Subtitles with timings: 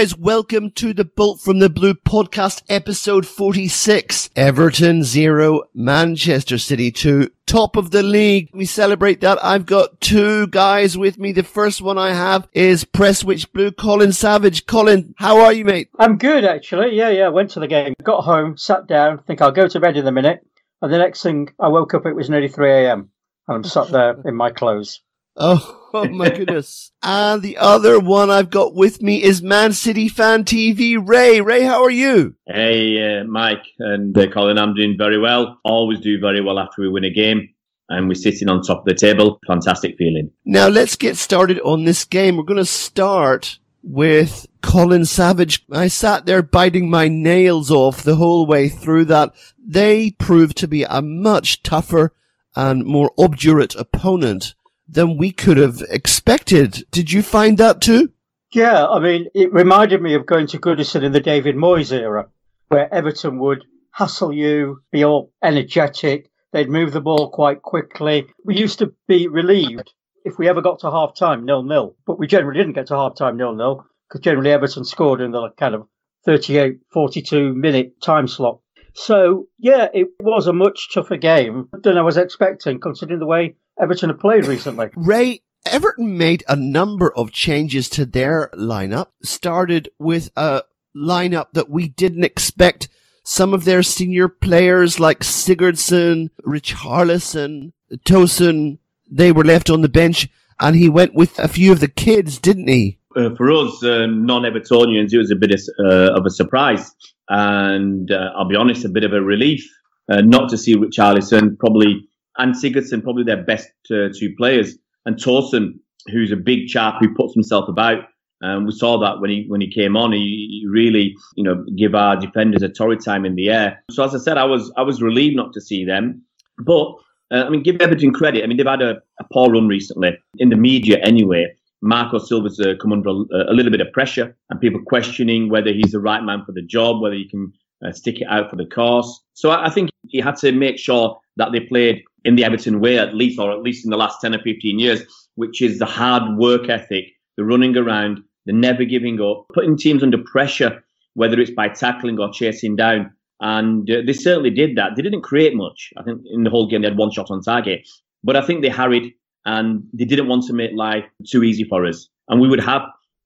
[0.00, 0.16] guys.
[0.16, 4.30] Welcome to the Bolt from the Blue podcast, episode 46.
[4.34, 8.48] Everton 0, Manchester City 2, top of the league.
[8.54, 9.44] We celebrate that.
[9.44, 11.32] I've got two guys with me.
[11.32, 14.64] The first one I have is Prestwich Blue, Colin Savage.
[14.64, 15.90] Colin, how are you, mate?
[15.98, 16.96] I'm good, actually.
[16.96, 17.28] Yeah, yeah.
[17.28, 20.12] Went to the game, got home, sat down, think I'll go to bed in a
[20.12, 20.40] minute.
[20.80, 23.10] And the next thing I woke up, it was nearly 3 a.m.
[23.48, 25.02] And I'm sat there in my clothes.
[25.36, 26.92] Oh, oh my goodness.
[27.02, 31.40] and the other one I've got with me is Man City Fan TV, Ray.
[31.40, 32.34] Ray, how are you?
[32.46, 35.58] Hey, uh, Mike and uh, Colin, I'm doing very well.
[35.64, 37.48] Always do very well after we win a game.
[37.88, 39.40] And we're sitting on top of the table.
[39.48, 40.30] Fantastic feeling.
[40.44, 42.36] Now let's get started on this game.
[42.36, 45.64] We're going to start with Colin Savage.
[45.72, 49.32] I sat there biting my nails off the whole way through that.
[49.58, 52.14] They proved to be a much tougher
[52.54, 54.54] and more obdurate opponent
[54.90, 56.84] than we could have expected.
[56.90, 58.12] Did you find that too?
[58.52, 62.28] Yeah, I mean, it reminded me of going to Goodison in the David Moyes era,
[62.68, 66.30] where Everton would hassle you, be all energetic.
[66.52, 68.26] They'd move the ball quite quickly.
[68.44, 69.92] We used to be relieved
[70.24, 72.96] if we ever got to half time nil nil, but we generally didn't get to
[72.96, 75.86] half time nil nil because generally Everton scored in the kind of
[76.24, 78.60] 38, 42 minute time slot.
[78.94, 83.56] So, yeah, it was a much tougher game than I was expecting, considering the way
[83.80, 84.90] Everton have played recently.
[84.94, 90.62] Ray, Everton made a number of changes to their lineup, started with a
[90.96, 92.88] lineup that we didn't expect.
[93.22, 97.72] Some of their senior players like Sigurdsson, Richarlison,
[98.04, 98.78] Tosun,
[99.10, 102.38] they were left on the bench and he went with a few of the kids,
[102.38, 102.98] didn't he?
[103.16, 106.94] Uh, for us, uh, non-Evertonians, it was a bit of, uh, of a surprise.
[107.28, 109.68] And uh, I'll be honest, a bit of a relief
[110.10, 112.08] uh, not to see Richarlison, probably
[112.38, 114.76] and Sigurdsson, probably their best uh, two players,
[115.06, 118.04] and Tosun, who's a big chap who puts himself about.
[118.42, 121.62] Um, we saw that when he when he came on, he, he, really you know
[121.76, 123.82] give our defenders a torrid time in the air.
[123.90, 126.22] So as I said, I was I was relieved not to see them,
[126.58, 126.94] but
[127.30, 128.42] uh, I mean give Everton credit.
[128.42, 131.54] I mean they've had a, a poor run recently in the media anyway.
[131.82, 135.72] Marco Silva's uh, come under a, a, little bit of pressure and people questioning whether
[135.72, 137.52] he's the right man for the job, whether he can
[137.84, 139.22] uh, stick it out for the course.
[139.32, 142.80] So I, I think he had to make sure that they played in the Everton
[142.80, 145.02] way, at least, or at least in the last 10 or 15 years,
[145.34, 147.04] which is the hard work ethic,
[147.36, 150.82] the running around, the never giving up, putting teams under pressure,
[151.14, 153.12] whether it's by tackling or chasing down.
[153.40, 154.90] And uh, they certainly did that.
[154.96, 155.92] They didn't create much.
[155.96, 157.88] I think in the whole game they had one shot on target,
[158.22, 159.14] but I think they harried
[159.46, 162.08] and they didn't want to make life too easy for us.
[162.28, 162.82] And we would have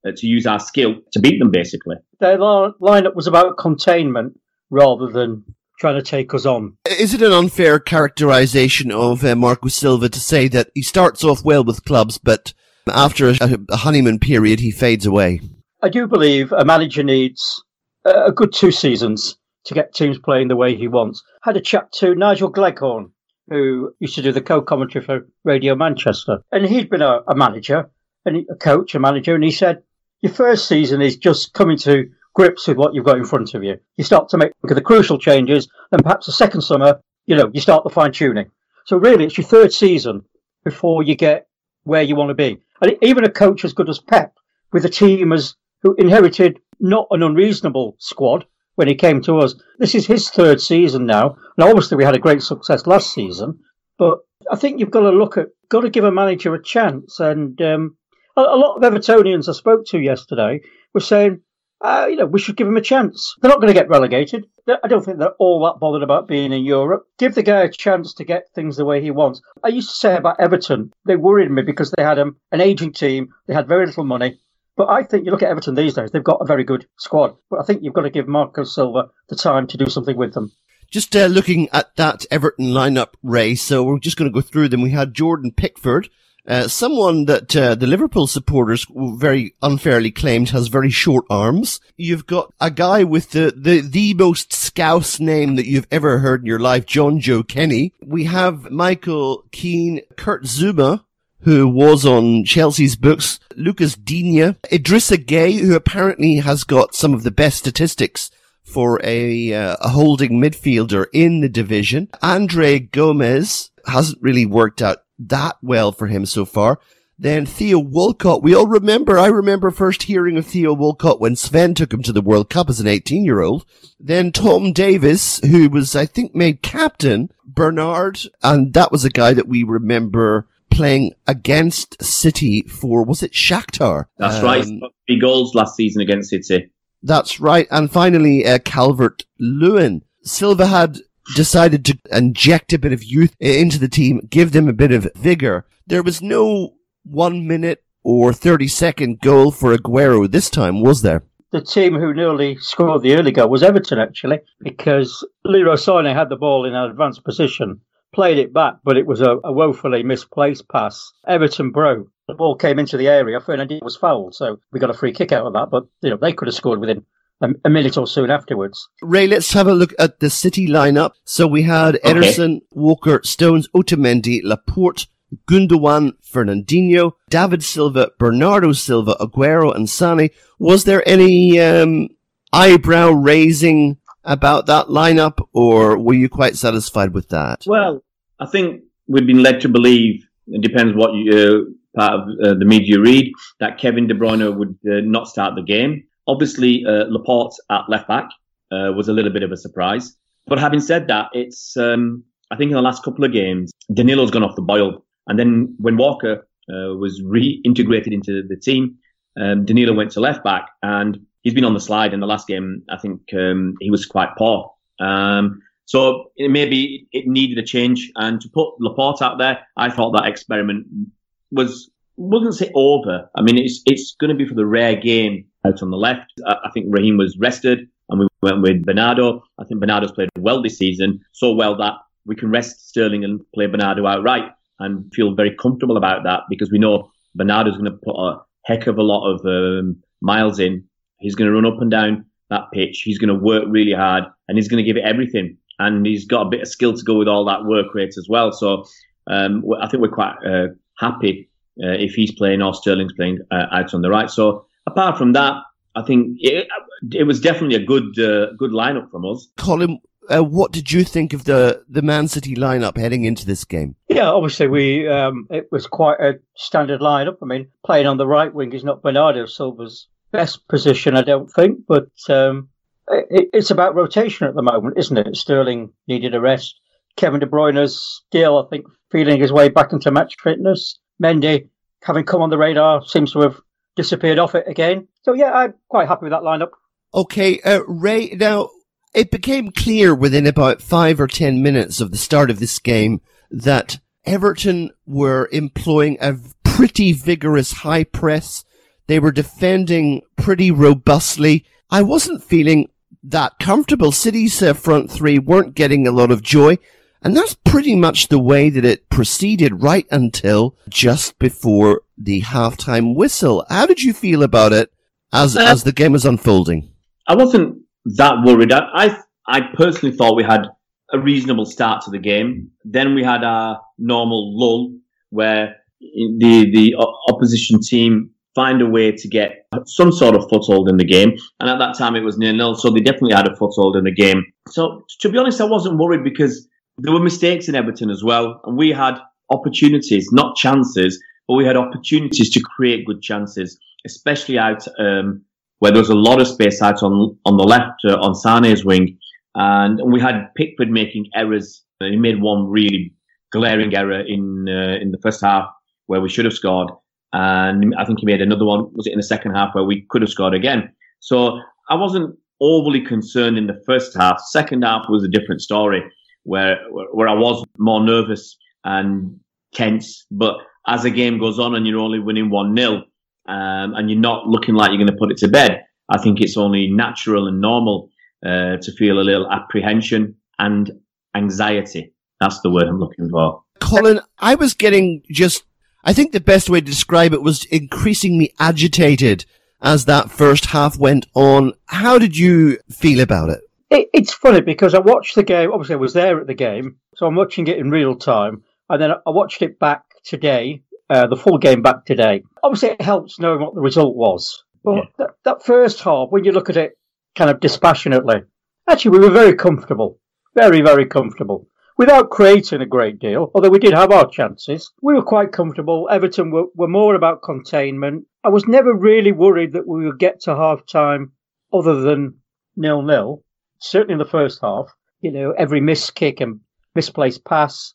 [0.07, 1.97] uh, to use our skill to beat them, basically.
[2.19, 4.39] Their lineup was about containment
[4.69, 5.43] rather than
[5.79, 6.77] trying to take us on.
[6.97, 11.43] Is it an unfair characterization of uh, Marco Silva to say that he starts off
[11.43, 12.53] well with clubs, but
[12.87, 15.41] after a, a honeymoon period, he fades away?
[15.81, 17.63] I do believe a manager needs
[18.05, 21.23] a good two seasons to get teams playing the way he wants.
[21.43, 23.11] I Had a chat to Nigel Gleghorn,
[23.49, 27.89] who used to do the co-commentary for Radio Manchester, and he'd been a, a manager
[28.25, 29.83] and a coach, a manager, and he said
[30.21, 33.63] your first season is just coming to grips with what you've got in front of
[33.63, 33.77] you.
[33.97, 37.61] You start to make the crucial changes, and perhaps the second summer, you know, you
[37.61, 38.51] start the fine tuning.
[38.85, 40.23] So really, it's your third season
[40.63, 41.47] before you get
[41.83, 42.61] where you want to be.
[42.81, 44.37] And even a coach as good as Pep,
[44.71, 48.45] with a team as who inherited not an unreasonable squad
[48.75, 49.55] when he came to us.
[49.79, 53.59] This is his third season now, and obviously we had a great success last season.
[53.97, 54.19] But
[54.51, 57.19] I think you've got to look at, got to give a manager a chance.
[57.19, 57.97] And um,
[58.35, 60.61] a, a lot of Evertonians I spoke to yesterday
[60.93, 61.41] were saying,
[61.81, 63.35] uh, you know, we should give them a chance.
[63.41, 64.45] They're not going to get relegated.
[64.67, 67.07] I don't think they're all that bothered about being in Europe.
[67.19, 69.41] Give the guy a chance to get things the way he wants.
[69.63, 72.93] I used to say about Everton, they worried me because they had um, an aging
[72.93, 74.39] team, they had very little money.
[74.77, 77.35] But I think you look at Everton these days, they've got a very good squad.
[77.49, 80.33] But I think you've got to give Marco Silva the time to do something with
[80.33, 80.51] them.
[80.91, 83.55] Just uh, looking at that Everton lineup, Ray.
[83.55, 84.81] So we're just going to go through them.
[84.81, 86.09] We had Jordan Pickford,
[86.47, 91.79] uh, someone that uh, the Liverpool supporters very unfairly claimed has very short arms.
[91.97, 96.41] You've got a guy with the, the, the most scouse name that you've ever heard
[96.41, 97.93] in your life, Jonjoe Kenny.
[98.03, 101.03] We have Michael Keane, Kurt Zouma,
[101.41, 107.23] who was on Chelsea's books, Lucas Digne, Idrissa Gueye, who apparently has got some of
[107.23, 108.31] the best statistics
[108.63, 112.09] for a, uh, a holding midfielder in the division.
[112.21, 116.79] Andre Gomes hasn't really worked out that well for him so far.
[117.17, 118.43] Then Theo Walcott.
[118.43, 122.11] We all remember, I remember first hearing of Theo Walcott when Sven took him to
[122.11, 123.65] the World Cup as an 18 year old.
[123.99, 127.29] Then Tom Davies, who was, I think, made captain.
[127.45, 133.31] Bernard, and that was a guy that we remember playing against City for, was it
[133.31, 134.05] Shakhtar?
[134.17, 134.65] That's um, right.
[135.07, 136.69] Three goals last season against City.
[137.01, 137.67] That's right.
[137.71, 140.03] And finally, uh, Calvert Lewin.
[140.23, 140.97] Silva had
[141.35, 145.07] decided to inject a bit of youth into the team, give them a bit of
[145.15, 145.65] vigor.
[145.87, 151.23] There was no one minute or 30 second goal for Aguero this time, was there?
[151.51, 156.29] The team who nearly scored the early goal was Everton, actually, because Leroy Sané had
[156.29, 157.79] the ball in an advanced position,
[158.13, 161.11] played it back, but it was a, a woefully misplaced pass.
[161.27, 162.07] Everton broke.
[162.27, 163.39] The ball came into the area.
[163.39, 165.69] Fernandinho was fouled, so we got a free kick out of that.
[165.69, 167.05] But you know they could have scored within
[167.41, 168.87] a, a, minute or soon afterwards.
[169.01, 171.11] Ray, let's have a look at the City lineup.
[171.23, 172.13] So we had okay.
[172.13, 175.07] Ederson, Walker, Stones, Otamendi, Laporte,
[175.47, 180.31] Gundogan, Fernandinho, David Silva, Bernardo Silva, Aguero, and Sané.
[180.59, 182.09] Was there any um,
[182.53, 187.63] eyebrow raising about that lineup, or were you quite satisfied with that?
[187.65, 188.03] Well,
[188.39, 190.27] I think we've been led to believe.
[190.47, 191.31] It depends what you,
[191.95, 195.55] uh, part of uh, the media read that Kevin De Bruyne would uh, not start
[195.55, 196.05] the game.
[196.27, 198.29] Obviously, uh, Laporte at left back
[198.71, 200.15] uh, was a little bit of a surprise.
[200.47, 204.31] But having said that, it's um, I think in the last couple of games, Danilo's
[204.31, 205.05] gone off the boil.
[205.27, 208.95] And then when Walker uh, was reintegrated into the team,
[209.39, 212.47] um, Danilo went to left back, and he's been on the slide in the last
[212.47, 212.83] game.
[212.89, 214.71] I think um, he was quite poor.
[214.99, 218.11] Um, so it, maybe it needed a change.
[218.15, 220.87] And to put Laporte out there, I thought that experiment
[221.51, 223.29] was wouldn't say over.
[223.35, 226.31] I mean, it's it's going to be for the rare game out on the left.
[226.45, 229.43] I, think Raheem was rested, and we went with Bernardo.
[229.57, 231.93] I think Bernardo's played well this season, so well that
[232.25, 236.71] we can rest Sterling and play Bernardo outright and feel very comfortable about that because
[236.71, 240.83] we know Bernardo's going to put a heck of a lot of um, miles in.
[241.19, 243.01] He's going to run up and down that pitch.
[243.01, 245.57] He's going to work really hard and he's going to give it everything.
[245.79, 248.27] And he's got a bit of skill to go with all that work rate as
[248.29, 248.51] well.
[248.51, 248.85] So
[249.27, 250.67] um, I think we're quite uh,
[250.97, 251.49] happy
[251.83, 254.29] uh, if he's playing or Sterling's playing uh, out on the right.
[254.29, 255.55] So apart from that,
[255.95, 256.67] I think it,
[257.13, 259.47] it was definitely a good uh, good lineup from us.
[259.57, 259.99] Colin,
[260.29, 263.95] uh, what did you think of the the Man City lineup heading into this game?
[264.09, 267.37] Yeah, obviously we um, it was quite a standard lineup.
[267.41, 271.49] I mean, playing on the right wing is not Bernardo Silva's best position, I don't
[271.49, 272.69] think, but um,
[273.09, 275.35] it, it's about rotation at the moment, isn't it?
[275.35, 276.79] Sterling needed a rest.
[277.15, 277.95] Kevin De Bruyne's
[278.27, 280.99] still, I think, feeling his way back into match fitness.
[281.23, 281.69] Mendy,
[282.01, 283.61] having come on the radar, seems to have
[283.95, 285.07] disappeared off it again.
[285.23, 286.71] So yeah, I'm quite happy with that lineup.
[287.13, 288.29] Okay, uh, Ray.
[288.29, 288.69] Now
[289.13, 293.21] it became clear within about five or ten minutes of the start of this game
[293.49, 298.65] that Everton were employing a pretty vigorous high press.
[299.07, 301.63] They were defending pretty robustly.
[301.89, 302.89] I wasn't feeling
[303.23, 304.11] that comfortable.
[304.11, 306.77] City's uh, front three weren't getting a lot of joy.
[307.21, 313.15] And that's pretty much the way that it proceeded right until just before the halftime
[313.15, 313.65] whistle.
[313.69, 314.91] How did you feel about it
[315.33, 316.89] as, uh, as the game was unfolding?
[317.27, 318.71] I wasn't that worried.
[318.71, 319.17] I, I,
[319.47, 320.67] I personally thought we had
[321.11, 322.71] a reasonable start to the game.
[322.83, 324.95] Then we had our normal lull
[325.29, 326.95] where the the
[327.29, 331.33] opposition team find a way to get some sort of foothold in the game.
[331.59, 334.05] And at that time it was nil nil, so they definitely had a foothold in
[334.05, 334.43] the game.
[334.69, 338.61] So to be honest, I wasn't worried because there were mistakes in Everton as well,
[338.65, 339.17] and we had
[339.51, 345.43] opportunities, not chances, but we had opportunities to create good chances, especially out um,
[345.79, 348.85] where there was a lot of space out on on the left uh, on Sane's
[348.85, 349.17] wing,
[349.55, 351.83] and we had Pickford making errors.
[351.99, 353.13] He made one really
[353.51, 355.67] glaring error in uh, in the first half
[356.07, 356.89] where we should have scored,
[357.33, 358.91] and I think he made another one.
[358.93, 360.93] Was it in the second half where we could have scored again?
[361.19, 361.59] So
[361.89, 364.39] I wasn't overly concerned in the first half.
[364.39, 366.01] Second half was a different story,
[366.45, 369.39] where where I was more nervous and
[369.73, 370.25] tense.
[370.31, 370.55] But
[370.87, 373.03] as the game goes on and you're only winning one 0
[373.47, 376.39] um, and you're not looking like you're going to put it to bed, I think
[376.39, 378.09] it's only natural and normal
[378.45, 380.91] uh, to feel a little apprehension and
[381.35, 382.13] anxiety.
[382.39, 383.63] That's the word I'm looking for.
[383.79, 385.63] Colin, I was getting just,
[386.03, 389.45] I think the best way to describe it was increasingly agitated
[389.81, 391.73] as that first half went on.
[391.87, 393.61] How did you feel about it?
[393.89, 396.97] It it's funny because I watched the game, obviously I was there at the game,
[397.15, 398.63] so I'm watching it in real time.
[398.87, 402.43] And then I watched it back today uh, the full game back today.
[402.63, 404.63] Obviously, it helps knowing what the result was.
[404.83, 405.03] But yeah.
[405.17, 406.97] that, that first half, when you look at it
[407.35, 408.43] kind of dispassionately,
[408.89, 410.19] actually, we were very comfortable.
[410.55, 411.67] Very, very comfortable.
[411.97, 416.09] Without creating a great deal, although we did have our chances, we were quite comfortable.
[416.11, 418.25] Everton were, were more about containment.
[418.43, 421.31] I was never really worried that we would get to half time
[421.73, 422.39] other than
[422.75, 423.43] nil nil.
[423.85, 426.59] Certainly in the first half, you know, every missed kick and
[426.95, 427.93] misplaced pass,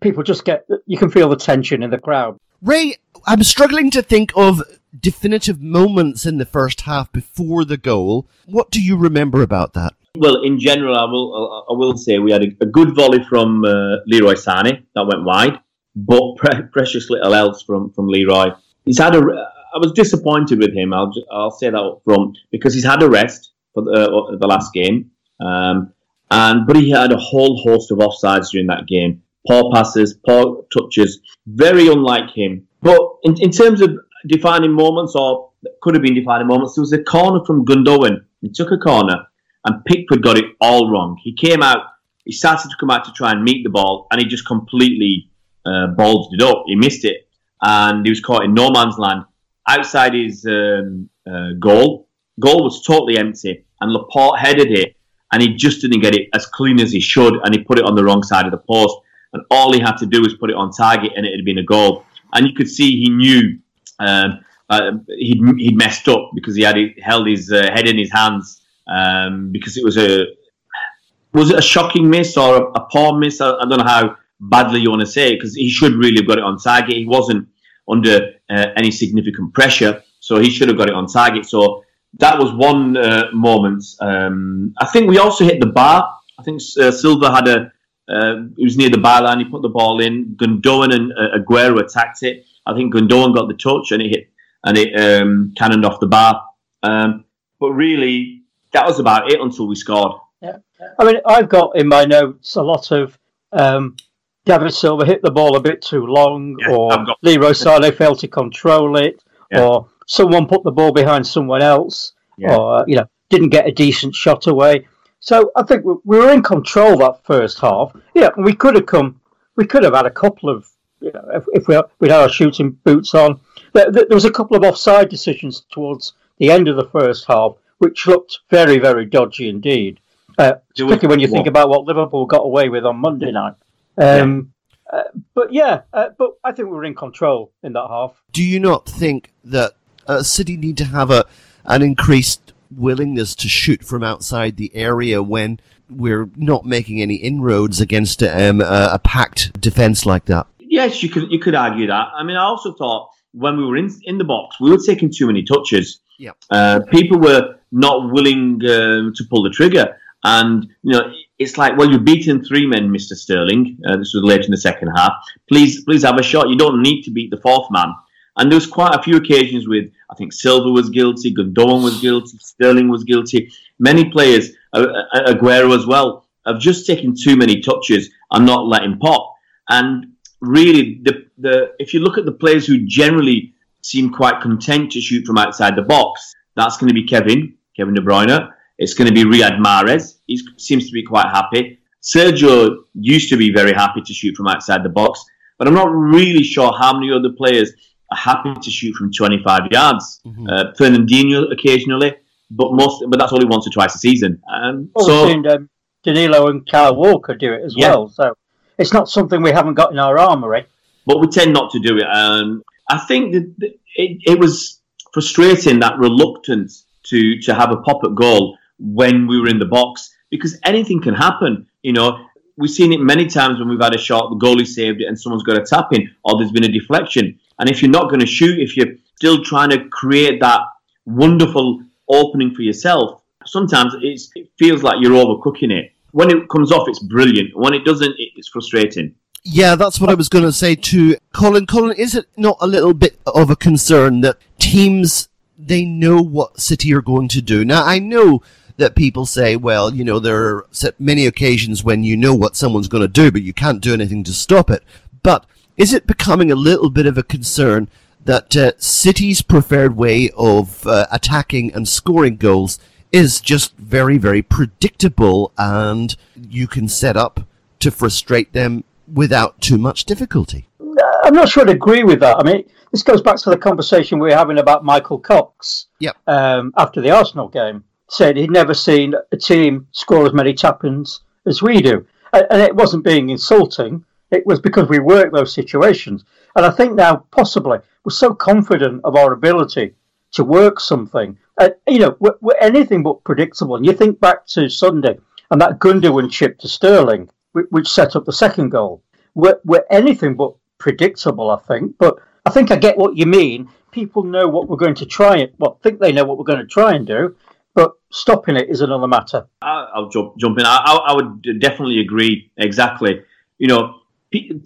[0.00, 2.38] people just get you can feel the tension in the crowd.
[2.62, 4.62] Ray, I'm struggling to think of
[4.98, 8.28] definitive moments in the first half before the goal.
[8.46, 9.94] What do you remember about that?
[10.16, 13.64] Well, in general, I will I will say we had a, a good volley from
[13.64, 15.58] uh, Leroy Sané that went wide,
[15.96, 18.50] but pre- precious little else from from Leroy.
[18.84, 19.18] He's had a.
[19.18, 20.94] I was disappointed with him.
[20.94, 24.46] I'll I'll say that up front because he's had a rest for the, uh, the
[24.46, 25.10] last game,
[25.40, 25.92] um,
[26.30, 29.22] and but he had a whole host of offsides during that game.
[29.46, 32.66] Poor passes, poor touches, very unlike him.
[32.80, 33.90] But in, in terms of
[34.26, 35.50] defining moments, or
[35.82, 38.24] could have been defining moments, there was a corner from Gundogan.
[38.40, 39.26] He took a corner,
[39.64, 41.18] and Pickford got it all wrong.
[41.22, 41.84] He came out,
[42.24, 45.30] he started to come out to try and meet the ball, and he just completely
[45.66, 46.64] uh, bulged it up.
[46.66, 47.28] He missed it,
[47.62, 49.24] and he was caught in no man's land
[49.68, 52.08] outside his um, uh, goal.
[52.40, 54.96] Goal was totally empty, and Laporte headed it,
[55.34, 57.84] and he just didn't get it as clean as he should, and he put it
[57.84, 58.96] on the wrong side of the post.
[59.32, 61.58] And all he had to do was put it on target, and it had been
[61.58, 62.06] a goal.
[62.32, 63.58] And you could see he knew
[63.98, 68.12] um, uh, he'd, he'd messed up because he had held his uh, head in his
[68.12, 70.26] hands um, because it was a
[71.32, 73.40] was it a shocking miss or a, a poor miss?
[73.40, 76.18] I, I, don't know how badly you want to say it because he should really
[76.18, 76.96] have got it on target.
[76.96, 77.48] He wasn't
[77.88, 81.44] under uh, any significant pressure, so he should have got it on target.
[81.44, 81.83] So
[82.18, 83.84] that was one uh, moment.
[84.00, 86.16] Um, I think we also hit the bar.
[86.38, 87.72] I think uh, Silva had a.
[88.06, 89.38] Uh, he was near the byline.
[89.38, 90.36] He put the ball in.
[90.36, 92.44] Gundogan and uh, Aguero attacked it.
[92.66, 94.30] I think Gundogan got the touch and it hit
[94.64, 96.42] and it um, cannoned off the bar.
[96.82, 97.24] Um,
[97.60, 98.42] but really,
[98.72, 100.20] that was about it until we scored.
[100.42, 100.58] Yeah,
[100.98, 103.18] I mean, I've got in my notes a lot of
[103.52, 103.96] um,
[104.44, 108.28] David Silva hit the ball a bit too long, yeah, or Leroy Sané failed to
[108.28, 109.62] control it, yeah.
[109.62, 112.56] or someone put the ball behind someone else, yeah.
[112.56, 114.86] or you know didn't get a decent shot away.
[115.20, 117.96] So I think we were in control that first half.
[118.14, 119.20] Yeah, we could have come,
[119.56, 120.68] we could have had a couple of,
[121.00, 123.40] you know, if, if we we had our shooting boots on.
[123.72, 127.52] There, there was a couple of offside decisions towards the end of the first half,
[127.78, 129.98] which looked very, very dodgy indeed.
[130.36, 133.54] Uh, particularly when you think about what Liverpool got away with on Monday night.
[133.96, 134.52] Um,
[134.92, 134.98] yeah.
[134.98, 135.02] Uh,
[135.34, 138.20] but yeah, uh, but I think we were in control in that half.
[138.32, 139.72] Do you not think that
[140.06, 141.24] uh, City need to have a
[141.64, 147.80] an increased willingness to shoot from outside the area when we're not making any inroads
[147.80, 150.46] against um, a, a packed defence like that?
[150.60, 152.08] Yes, you could you could argue that.
[152.14, 155.10] I mean, I also thought when we were in in the box, we were taking
[155.10, 156.00] too many touches.
[156.18, 161.58] Yeah, uh, people were not willing uh, to pull the trigger, and you know it's
[161.58, 163.78] like, well, you've beaten three men, Mister Sterling.
[163.86, 165.12] Uh, this was late in the second half.
[165.48, 166.48] Please, please have a shot.
[166.48, 167.92] You don't need to beat the fourth man.
[168.36, 172.00] And there was quite a few occasions with, I think Silva was guilty, Gundogan was
[172.00, 173.52] guilty, Sterling was guilty.
[173.78, 178.66] Many players, uh, uh, Aguero as well, have just taken too many touches and not
[178.66, 179.34] letting pop.
[179.68, 184.92] And really, the, the if you look at the players who generally seem quite content
[184.92, 188.50] to shoot from outside the box, that's going to be Kevin, Kevin De Bruyne.
[188.78, 190.18] It's going to be Riyad Mahrez.
[190.26, 191.78] He seems to be quite happy.
[192.02, 195.24] Sergio used to be very happy to shoot from outside the box,
[195.58, 197.72] but I'm not really sure how many other players
[198.12, 200.20] happy to shoot from 25 yards.
[200.26, 200.46] Mm-hmm.
[200.48, 202.14] Uh, Fernandinho occasionally,
[202.50, 204.42] but most, but that's only once or twice a season.
[204.52, 205.68] Um, well, so, seen, um,
[206.02, 207.90] Danilo and Kyle Walker do it as yeah.
[207.90, 208.08] well.
[208.08, 208.36] So
[208.78, 210.66] it's not something we haven't got in our armory.
[211.06, 212.04] But we tend not to do it.
[212.04, 214.80] Um, I think that it, it was
[215.12, 219.66] frustrating that reluctance to to have a pop at goal when we were in the
[219.66, 221.66] box because anything can happen.
[221.82, 225.00] You know, we've seen it many times when we've had a shot, the goalie saved
[225.00, 227.38] it, and someone's got a tap in, or there's been a deflection.
[227.58, 230.60] And if you're not going to shoot, if you're still trying to create that
[231.06, 235.92] wonderful opening for yourself, sometimes it feels like you're overcooking it.
[236.12, 237.56] When it comes off, it's brilliant.
[237.56, 239.14] When it doesn't, it's frustrating.
[239.42, 241.66] Yeah, that's what I was going to say to Colin.
[241.66, 246.60] Colin, is it not a little bit of a concern that teams they know what
[246.60, 247.64] City are going to do?
[247.64, 248.42] Now, I know
[248.76, 250.66] that people say, well, you know, there are
[250.98, 254.24] many occasions when you know what someone's going to do, but you can't do anything
[254.24, 254.82] to stop it.
[255.22, 255.44] But
[255.76, 257.88] is it becoming a little bit of a concern
[258.24, 262.78] that uh, City's preferred way of uh, attacking and scoring goals
[263.12, 267.40] is just very, very predictable and you can set up
[267.80, 270.68] to frustrate them without too much difficulty?
[271.24, 272.38] I'm not sure I'd agree with that.
[272.38, 276.16] I mean, this goes back to the conversation we were having about Michael Cox yep.
[276.26, 281.20] um, after the Arsenal game said he'd never seen a team score as many tap-ins
[281.46, 282.06] as we do.
[282.32, 284.04] And it wasn't being insulting.
[284.30, 286.24] It was because we worked those situations.
[286.56, 289.94] And I think now, possibly, we're so confident of our ability
[290.32, 291.38] to work something.
[291.58, 293.76] Uh, you know, we're, we're, anything but predictable.
[293.76, 295.18] And you think back to Sunday
[295.50, 299.02] and that Gundogan chip to Sterling, which set up the second goal.
[299.34, 301.96] we're, we're anything but predictable, I think.
[301.98, 303.68] But I think I get what you mean.
[303.90, 306.58] People know what we're going to try and well, think they know what we're going
[306.58, 307.36] to try and do,
[307.74, 309.46] but stopping it is another matter.
[309.62, 310.66] I'll jump jump in.
[310.66, 312.50] I, I would definitely agree.
[312.56, 313.22] Exactly.
[313.58, 314.00] You know,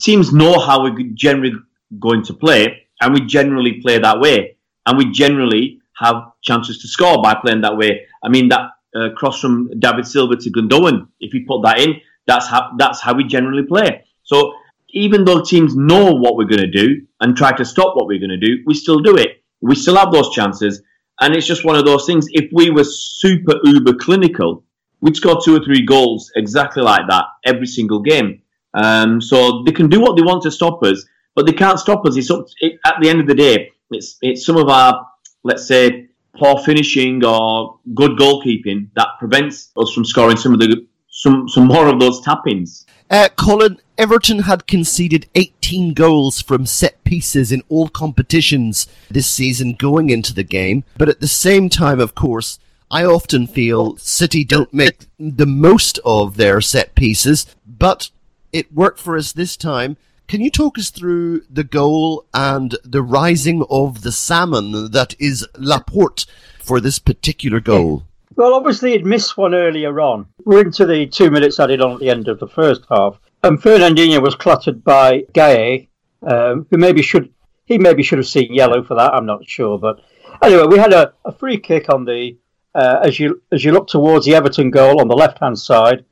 [0.00, 1.54] teams know how we're generally
[1.98, 4.56] going to play, and we generally play that way,
[4.86, 8.06] and we generally have chances to score by playing that way.
[8.22, 11.08] I mean that uh, cross from David Silva to Gundogan.
[11.20, 14.04] If you put that in, that's how that's how we generally play.
[14.22, 14.54] So
[14.90, 18.18] even though teams know what we're going to do and try to stop what we're
[18.18, 19.42] going to do, we still do it.
[19.60, 20.82] We still have those chances.
[21.20, 22.26] And it's just one of those things.
[22.30, 24.64] If we were super uber clinical,
[25.00, 28.42] we'd score two or three goals exactly like that every single game.
[28.78, 31.04] Um, so they can do what they want to stop us,
[31.34, 32.16] but they can't stop us.
[32.16, 35.04] It's up, it, at the end of the day, it's it's some of our,
[35.42, 40.86] let's say, poor finishing or good goalkeeping that prevents us from scoring some of the
[41.10, 42.86] some some more of those tap-ins.
[43.10, 49.72] Uh, Colin, Everton had conceded 18 goals from set pieces in all competitions this season
[49.72, 54.44] going into the game, but at the same time, of course, I often feel City
[54.44, 58.10] don't make the most of their set pieces, but
[58.52, 59.96] it worked for us this time.
[60.26, 65.46] Can you talk us through the goal and the rising of the salmon that is
[65.56, 66.26] Laporte
[66.60, 68.04] for this particular goal?
[68.36, 70.26] Well, obviously, he'd missed one earlier on.
[70.44, 73.18] We're into the two minutes added on at the end of the first half.
[73.42, 75.88] And Fernandinho was cluttered by Gueye,
[76.22, 77.32] um, who maybe should
[77.64, 79.12] he maybe should have seen yellow for that.
[79.14, 80.00] I'm not sure, but
[80.42, 82.36] anyway, we had a, a free kick on the
[82.74, 86.04] uh, as you as you look towards the Everton goal on the left hand side.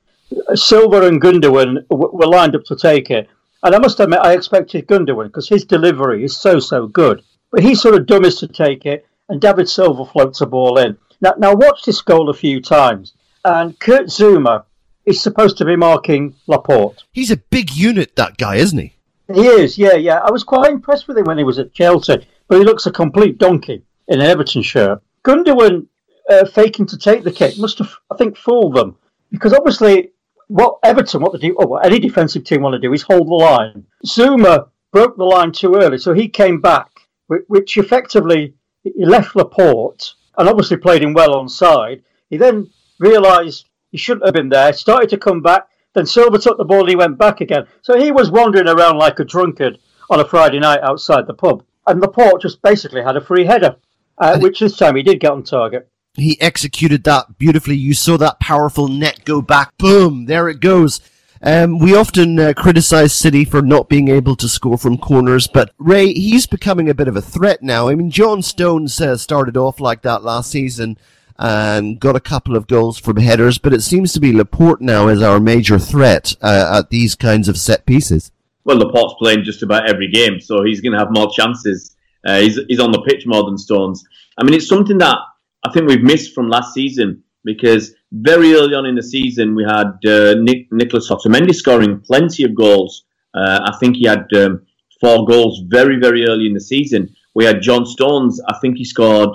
[0.55, 3.29] Silva and Gundogan were lined up to take it,
[3.63, 7.63] and I must admit I expected Gundogan because his delivery is so so good, but
[7.63, 10.97] he's sort of dumbest to take it, and David Silva floats the ball in.
[11.21, 13.15] Now, now watch this goal a few times.
[13.45, 14.65] And Kurt Zouma
[15.05, 17.05] is supposed to be marking Laporte.
[17.13, 18.93] He's a big unit, that guy, isn't he?
[19.33, 20.19] He is, yeah, yeah.
[20.19, 22.91] I was quite impressed with him when he was at Chelsea, but he looks a
[22.91, 25.01] complete donkey in an Everton shirt.
[25.25, 25.87] Gundogan
[26.29, 28.97] uh, faking to take the kick must have, I think, fooled them
[29.31, 30.11] because obviously,
[30.49, 33.29] what Everton, what they do, or what any defensive team want to do is hold
[33.29, 33.85] the line.
[34.07, 36.89] Zouma broke the line too early, so he came back,
[37.49, 42.03] which effectively he left Laporte and obviously played him well on side.
[42.31, 45.69] He then realised he shouldn't have been there, started to come back.
[45.95, 47.67] Then Silva took the ball and he went back again.
[47.83, 49.79] So he was wandering around like a drunkard
[50.11, 51.65] on a Friday night outside the pub.
[51.87, 53.77] And Laporte just basically had a free header,
[54.19, 55.89] uh, which this time he did get on target.
[56.17, 57.77] He executed that beautifully.
[57.77, 59.77] You saw that powerful net go back.
[59.79, 60.27] Boom!
[60.27, 61.01] There it goes.
[61.43, 65.73] Um, we often uh, criticize City for not being able to score from corners, but
[65.79, 67.89] Ray, he's becoming a bit of a threat now.
[67.89, 70.97] I mean, John Stones uh, started off like that last season
[71.39, 75.09] and got a couple of goals from headers, but it seems to be Laporte now
[75.09, 78.33] as our major threat uh, at these kinds of set pieces.
[78.65, 81.95] Well, Laporte's playing just about every game, so he's going to have more chances.
[82.27, 84.05] Uh, he's, he's on the pitch more than Stones.
[84.39, 85.19] I mean, it's something that
[85.67, 89.65] I think we've missed from last season because very early on in the season, we
[89.65, 93.05] had uh, Nick, Nicholas Otamendi scoring plenty of goals.
[93.35, 94.65] Uh, I think he had um,
[95.01, 97.13] four goals very, very early in the season.
[97.35, 98.41] We had John Stones.
[98.49, 99.31] I think he scored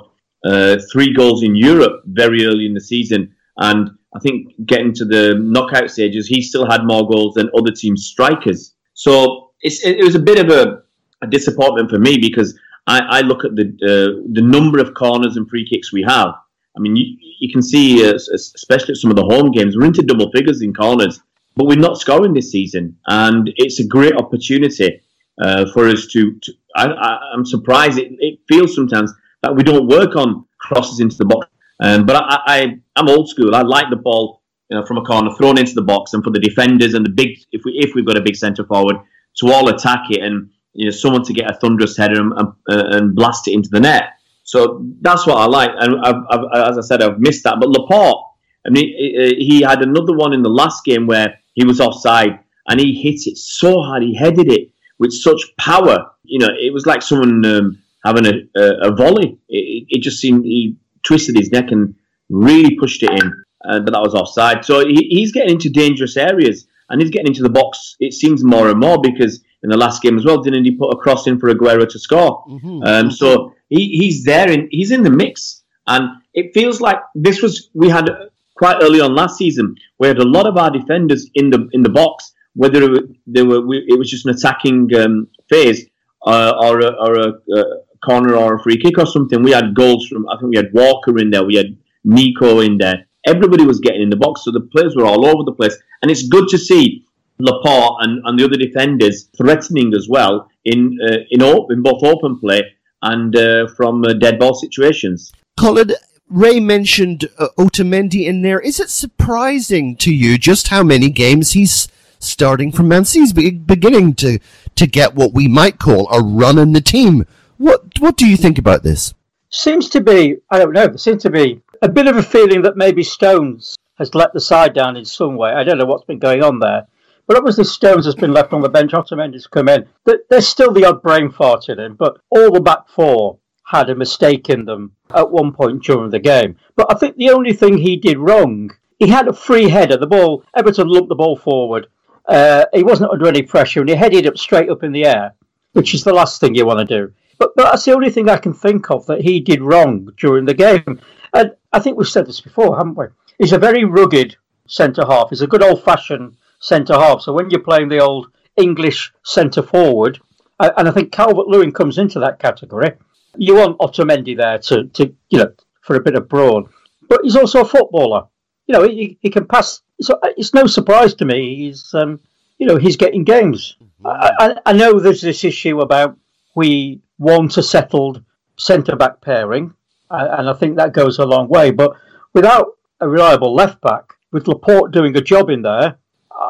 [0.45, 3.35] uh, three goals in Europe very early in the season.
[3.57, 7.71] And I think getting to the knockout stages, he still had more goals than other
[7.71, 8.73] team strikers.
[8.93, 10.83] So it was a bit of a,
[11.21, 15.37] a disappointment for me because I, I look at the uh, the number of corners
[15.37, 16.33] and free kicks we have,
[16.75, 19.85] I mean, you, you can see, uh, especially at some of the home games, we're
[19.85, 21.19] into double figures in corners,
[21.55, 22.97] but we're not scoring this season.
[23.07, 25.01] And it's a great opportunity
[25.41, 26.39] uh, for us to.
[26.39, 27.97] to I, am surprised.
[27.97, 29.11] It, it, feels sometimes
[29.43, 31.47] that we don't work on crosses into the box.
[31.81, 33.55] Um, but I, I'm old school.
[33.55, 36.29] I like the ball you know, from a corner thrown into the box, and for
[36.29, 38.97] the defenders and the big, if we if we've got a big centre forward,
[39.37, 42.53] to all attack it and you know someone to get a thunderous header and, uh,
[42.67, 44.03] and blast it into the net.
[44.43, 45.71] So that's what I like.
[45.77, 47.57] And I've, I've, as I said, I've missed that.
[47.59, 48.25] But Laporte,
[48.65, 48.93] I mean,
[49.37, 53.27] he had another one in the last game where he was offside and he hit
[53.27, 54.03] it so hard.
[54.03, 56.11] He headed it with such power.
[56.23, 59.37] You know, it was like someone um, having a, a, a volley.
[59.49, 61.95] It, it, just seemed he twisted his neck and
[62.29, 63.43] really pushed it in.
[63.63, 64.65] Uh, but that was offside.
[64.65, 67.95] So he, he's getting into dangerous areas and he's getting into the box.
[67.99, 70.93] It seems more and more because in the last game as well, didn't he put
[70.93, 72.43] a cross in for Aguero to score?
[72.47, 72.83] Mm-hmm.
[72.83, 75.63] Um, so he, he's there and he's in the mix.
[75.87, 78.09] And it feels like this was we had
[78.55, 79.75] quite early on last season.
[79.99, 82.79] We had a lot of our defenders in the in the box, whether
[83.27, 85.87] they were it was just an attacking um, phase
[86.25, 87.63] uh, or a, or a, a,
[88.05, 89.43] corner or a free kick or something.
[89.43, 92.77] We had goals from I think we had Walker in there, we had Nico in
[92.77, 93.07] there.
[93.25, 96.09] Everybody was getting in the box, so the players were all over the place, and
[96.09, 97.05] it's good to see
[97.43, 102.03] Laporte and, and the other defenders threatening as well in uh, in, op- in both
[102.03, 102.61] open play
[103.01, 105.31] and uh, from uh, dead ball situations.
[105.59, 105.91] Colin,
[106.29, 108.59] Ray mentioned uh, Otamendi in there.
[108.59, 111.87] Is it surprising to you just how many games he's
[112.19, 114.39] starting from Man City's be- beginning to
[114.75, 117.25] to get what we might call a run in the team?
[117.57, 119.13] What what do you think about this?
[119.49, 122.61] Seems to be, I don't know, there seems to be a bit of a feeling
[122.61, 125.51] that maybe Stones has let the side down in some way.
[125.51, 126.87] I don't know what's been going on there.
[127.31, 128.91] But obviously, Stones has been left on the bench.
[128.91, 129.87] Otamendi's come in.
[130.29, 133.95] There's still the odd brain fart in him, but all the back four had a
[133.95, 136.57] mistake in them at one point during the game.
[136.75, 139.95] But I think the only thing he did wrong, he had a free header.
[139.95, 141.87] The ball, Everton lumped the ball forward.
[142.27, 145.33] Uh, he wasn't under any pressure, and he headed up straight up in the air,
[145.71, 147.13] which is the last thing you want to do.
[147.39, 150.43] But, but that's the only thing I can think of that he did wrong during
[150.43, 150.99] the game.
[151.33, 153.05] And I think we've said this before, haven't we?
[153.37, 154.35] He's a very rugged
[154.67, 155.29] centre half.
[155.29, 157.21] He's a good old fashioned centre half.
[157.21, 160.19] So when you're playing the old English centre forward,
[160.59, 162.91] and I think Calvert Lewin comes into that category,
[163.35, 166.69] you want Otamendi there to, to you know for a bit of brawn.
[167.09, 168.27] But he's also a footballer.
[168.67, 169.81] You know, he, he can pass.
[170.01, 171.55] So it's no surprise to me.
[171.55, 172.19] He's um,
[172.57, 173.75] you know he's getting games.
[173.81, 174.07] Mm-hmm.
[174.07, 176.17] I, I, know there's this issue about
[176.55, 178.23] we want a settled
[178.57, 179.73] centre back pairing,
[180.09, 181.71] and I think that goes a long way.
[181.71, 181.95] But
[182.33, 185.97] without a reliable left back, with Laporte doing a job in there,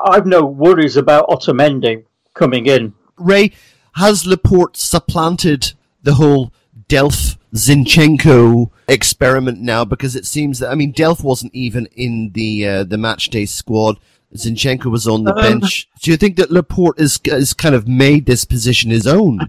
[0.05, 2.93] I've no worries about Otamendi coming in.
[3.17, 3.51] Ray,
[3.93, 6.53] has Laporte supplanted the whole
[6.87, 9.85] Delph Zinchenko experiment now?
[9.85, 13.45] Because it seems that I mean Delph wasn't even in the uh, the match day
[13.45, 13.99] squad.
[14.35, 15.89] Zinchenko was on the um, bench.
[16.01, 19.39] Do you think that Laporte is is kind of made this position his own?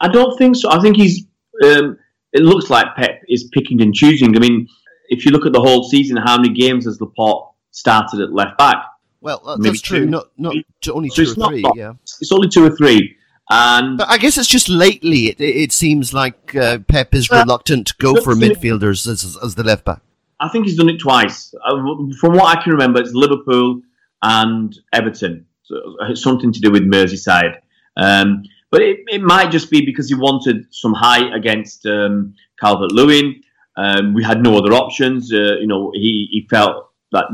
[0.00, 0.70] I don't think so.
[0.70, 1.24] I think he's.
[1.64, 1.98] Um,
[2.32, 4.36] it looks like Pep is picking and choosing.
[4.36, 4.68] I mean,
[5.08, 8.58] if you look at the whole season, how many games has Laporte started at left
[8.58, 8.84] back?
[9.20, 10.00] Well, that's true.
[10.00, 10.06] Two.
[10.06, 10.54] Not not
[10.90, 11.62] only so two or three.
[11.62, 13.16] Not, yeah, it's only two or three.
[13.50, 17.86] And but I guess it's just lately it, it seems like uh, Pep is reluctant
[17.88, 20.02] to go for midfielders as, as the left back.
[20.40, 21.54] I think he's done it twice.
[21.64, 21.76] Uh,
[22.20, 23.80] from what I can remember, it's Liverpool
[24.22, 25.46] and Everton.
[25.62, 27.58] So it's something to do with Merseyside.
[27.96, 32.92] Um, but it, it, might just be because he wanted some height against um, Calvert
[32.92, 33.42] Lewin.
[33.76, 35.32] Um, we had no other options.
[35.32, 37.26] Uh, you know, he, he felt that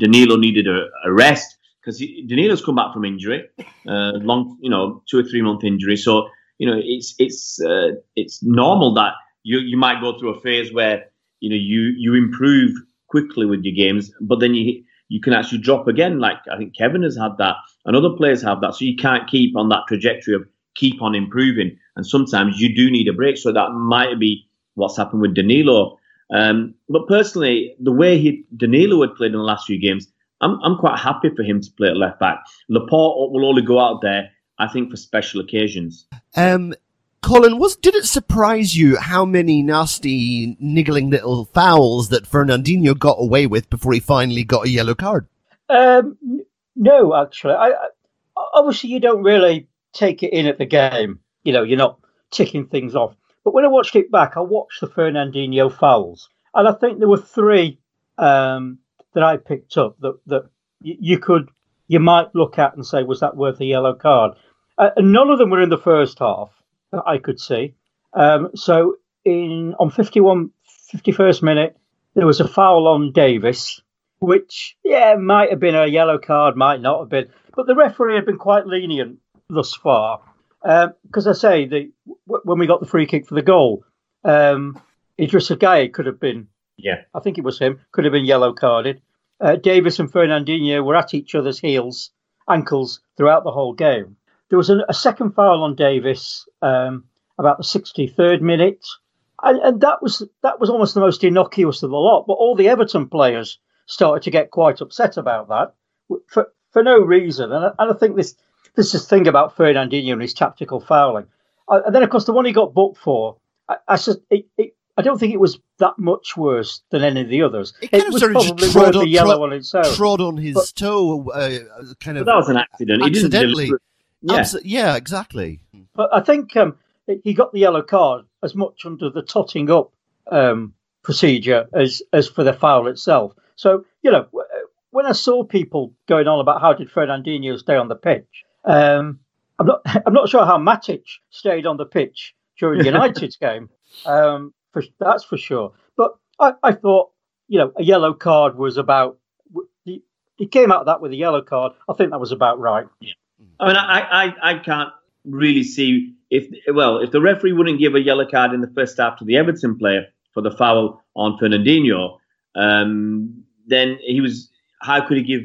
[0.00, 3.48] Danilo needed a, a rest because Danilo's come back from injury,
[3.88, 5.96] uh, long, you know, two or three month injury.
[5.96, 6.28] So
[6.58, 10.72] you know, it's it's uh, it's normal that you you might go through a phase
[10.72, 11.04] where
[11.40, 12.72] you know you you improve
[13.08, 16.18] quickly with your games, but then you you can actually drop again.
[16.18, 18.74] Like I think Kevin has had that, and other players have that.
[18.74, 20.42] So you can't keep on that trajectory of
[20.74, 23.38] keep on improving, and sometimes you do need a break.
[23.38, 25.98] So that might be what's happened with Danilo.
[26.30, 30.08] Um, but personally, the way he Danilo had played in the last few games,
[30.40, 32.40] I'm I'm quite happy for him to play at left back.
[32.68, 36.06] Laporte will only go out there, I think, for special occasions.
[36.36, 36.74] Um,
[37.22, 43.16] Colin, was did it surprise you how many nasty, niggling little fouls that Fernandinho got
[43.18, 45.26] away with before he finally got a yellow card?
[45.68, 46.16] Um,
[46.76, 47.88] no, actually, I, I,
[48.54, 51.20] obviously you don't really take it in at the game.
[51.42, 51.98] You know, you're not
[52.30, 53.16] ticking things off.
[53.44, 57.08] But when I watched it back, I watched the Fernandinho fouls, and I think there
[57.08, 57.78] were three
[58.18, 58.78] um,
[59.14, 61.48] that I picked up that that you could
[61.86, 64.32] you might look at and say was that worth a yellow card?
[64.76, 66.50] Uh, none of them were in the first half
[66.92, 67.74] that I could see.
[68.12, 70.50] Um, so in on 51
[70.94, 71.76] 51st minute
[72.14, 73.80] there was a foul on Davies,
[74.18, 78.16] which yeah might have been a yellow card, might not have been, but the referee
[78.16, 80.20] had been quite lenient thus far.
[80.68, 81.90] Because um, I say the
[82.26, 83.84] w- when we got the free kick for the goal,
[84.22, 84.78] um,
[85.18, 87.80] Idrissa Gueye could have been yeah, I think it was him.
[87.92, 89.00] Could have been yellow carded.
[89.40, 92.10] Uh, Davies and Fernandinho were at each other's heels,
[92.50, 94.16] ankles throughout the whole game.
[94.50, 97.04] There was a, a second foul on Davies um,
[97.38, 98.86] about the 63rd minute,
[99.42, 102.26] and, and, that was that was almost the most innocuous of the lot.
[102.26, 105.74] But all the Everton players started to get quite upset about that
[106.26, 107.52] for for no reason.
[107.52, 108.34] And I, and I think this
[108.74, 111.26] this is thing about Fernandinho and his tactical fouling.
[111.68, 113.36] Uh, and then of course the one he got booked for,
[113.68, 117.20] I, I just it, it, I don't think it was that much worse than any
[117.20, 117.72] of the others.
[117.80, 119.84] It, it was probably worth on, the yellow on its own.
[119.94, 122.26] Trod on his but, toe, uh, kind of.
[122.26, 123.04] that was an accident.
[123.04, 123.70] Accidentally.
[124.22, 124.34] Yeah.
[124.34, 125.60] Abs- yeah, exactly.
[125.94, 126.76] But I think um,
[127.22, 129.92] he got the yellow card as much under the totting up
[130.30, 133.34] um, procedure as as for the foul itself.
[133.54, 134.26] So you know,
[134.90, 139.20] when I saw people going on about how did Fernandinho stay on the pitch, um,
[139.58, 143.68] I'm not I'm not sure how Matic stayed on the pitch during United's game.
[144.06, 145.72] Um, for, that's for sure.
[145.96, 147.10] But I, I thought,
[147.48, 149.18] you know, a yellow card was about
[150.38, 151.72] he came out of that with a yellow card.
[151.88, 152.86] I think that was about right.
[153.00, 153.12] Yeah.
[153.60, 154.90] I mean, I, I, I can't
[155.24, 158.96] really see if well if the referee wouldn't give a yellow card in the first
[158.98, 162.18] half to the Everton player for the foul on Fernandinho,
[162.54, 164.50] um, then he was
[164.80, 165.42] how could he give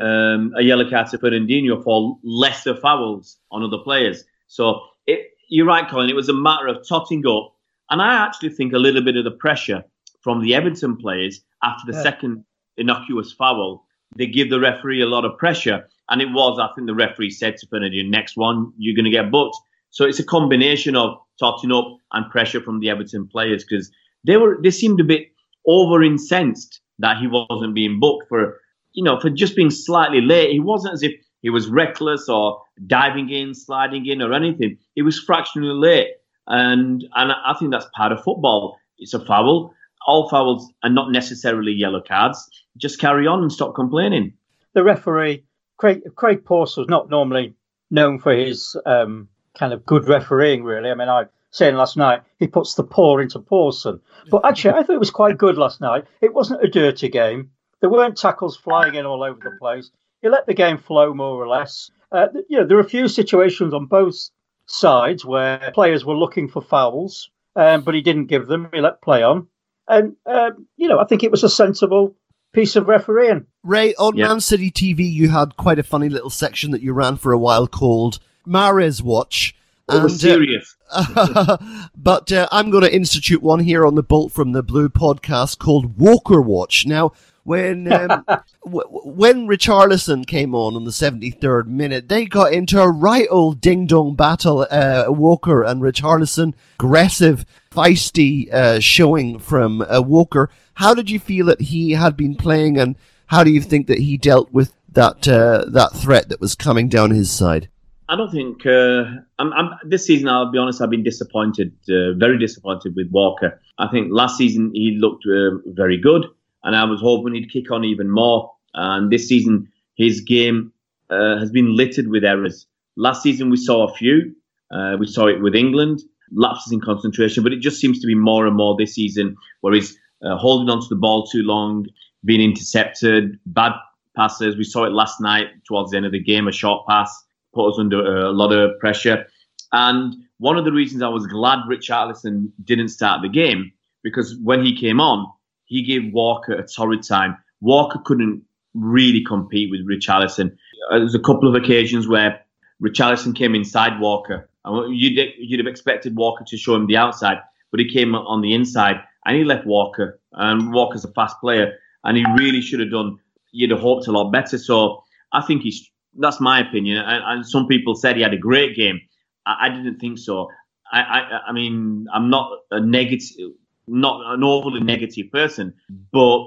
[0.00, 4.24] um, a yellow card to Fernandinho for lesser fouls on other players?
[4.48, 6.10] So it, you're right, Colin.
[6.10, 7.54] It was a matter of totting up,
[7.90, 9.84] and I actually think a little bit of the pressure
[10.20, 12.02] from the Everton players after the yeah.
[12.02, 12.44] second
[12.76, 13.84] innocuous foul.
[14.16, 16.58] They give the referee a lot of pressure, and it was.
[16.58, 19.56] I think the referee said to Fernandinho, "Next one, you're going to get booked."
[19.90, 23.90] So it's a combination of totting up and pressure from the Everton players because
[24.26, 25.28] they were they seemed a bit
[25.66, 28.58] over incensed that he wasn't being booked for
[28.96, 30.50] you know for just being slightly late.
[30.50, 34.78] He wasn't as if he was reckless or diving in, sliding in, or anything.
[34.96, 36.08] He was fractionally late,
[36.48, 38.78] and and I think that's part of football.
[38.98, 39.72] It's a foul.
[40.08, 42.48] All fouls are not necessarily yellow cards.
[42.76, 44.32] Just carry on and stop complaining.
[44.74, 45.44] The referee,
[45.78, 47.54] Craig, Craig Pawson, was not normally
[47.90, 49.28] known for his um,
[49.58, 50.90] kind of good refereeing, really.
[50.90, 54.82] I mean, I saying last night he puts the paw into Pawson, but actually I
[54.82, 56.04] thought it was quite good last night.
[56.20, 57.50] It wasn't a dirty game.
[57.86, 59.92] There weren't tackles flying in all over the place.
[60.20, 61.88] He let the game flow more or less.
[62.10, 64.16] Uh, you know, there were a few situations on both
[64.66, 68.68] sides where players were looking for fouls, um, but he didn't give them.
[68.74, 69.46] He let play on,
[69.86, 72.16] and um, you know, I think it was a sensible
[72.52, 73.46] piece of refereeing.
[73.62, 74.26] Ray, on yeah.
[74.26, 77.38] Man City TV, you had quite a funny little section that you ran for a
[77.38, 79.54] while called Mahrez Watch.
[79.88, 80.74] It was uh, serious.
[80.90, 81.56] Uh,
[81.96, 85.58] but uh, I'm going to institute one here on the Bolt from the Blue podcast
[85.60, 86.84] called Walker Watch.
[86.84, 87.12] Now,
[87.46, 88.24] when um,
[88.64, 93.60] w- when Richarlison came on in the 73rd minute, they got into a right old
[93.60, 94.66] ding dong battle.
[94.68, 100.50] Uh, Walker and Richarlison, aggressive, feisty uh, showing from uh, Walker.
[100.74, 103.98] How did you feel that he had been playing, and how do you think that
[103.98, 107.68] he dealt with that uh, that threat that was coming down his side?
[108.08, 109.04] I don't think uh,
[109.38, 110.28] I'm, I'm, this season.
[110.28, 110.80] I'll be honest.
[110.80, 113.60] I've been disappointed, uh, very disappointed with Walker.
[113.78, 116.26] I think last season he looked very good,
[116.66, 118.52] and I was hoping he'd kick on even more.
[118.74, 120.72] And this season, his game
[121.08, 122.66] uh, has been littered with errors.
[122.96, 124.34] Last season we saw a few.
[124.70, 126.02] Uh, we saw it with England,
[126.32, 129.72] lapses in concentration, but it just seems to be more and more this season, where
[129.72, 131.86] he's uh, holding onto the ball too long,
[132.24, 133.72] being intercepted, bad
[134.16, 134.56] passes.
[134.56, 137.24] We saw it last night towards the end of the game, a short pass
[137.56, 139.26] put us under a lot of pressure.
[139.72, 143.72] And one of the reasons I was glad Richarlison didn't start the game
[144.04, 145.26] because when he came on,
[145.66, 147.36] he gave Walker a torrid time.
[147.60, 148.42] Walker couldn't
[148.74, 150.56] really compete with Richarlison.
[150.90, 152.40] Uh, there's a couple of occasions where
[152.82, 154.48] Richarlison came inside Walker.
[154.88, 157.38] You'd, you'd have expected Walker to show him the outside,
[157.70, 160.20] but he came on the inside and he left Walker.
[160.32, 161.72] And Walker's a fast player,
[162.04, 163.18] and he really should have done.
[163.52, 164.58] You'd have hoped a lot better.
[164.58, 165.02] So
[165.32, 166.98] I think he's that's my opinion.
[166.98, 169.00] And, and, some people said he had a great game.
[169.44, 170.48] I, I didn't think so.
[170.92, 173.50] I, I, I mean, I'm not a negative,
[173.86, 175.74] not an overly negative person,
[176.12, 176.46] but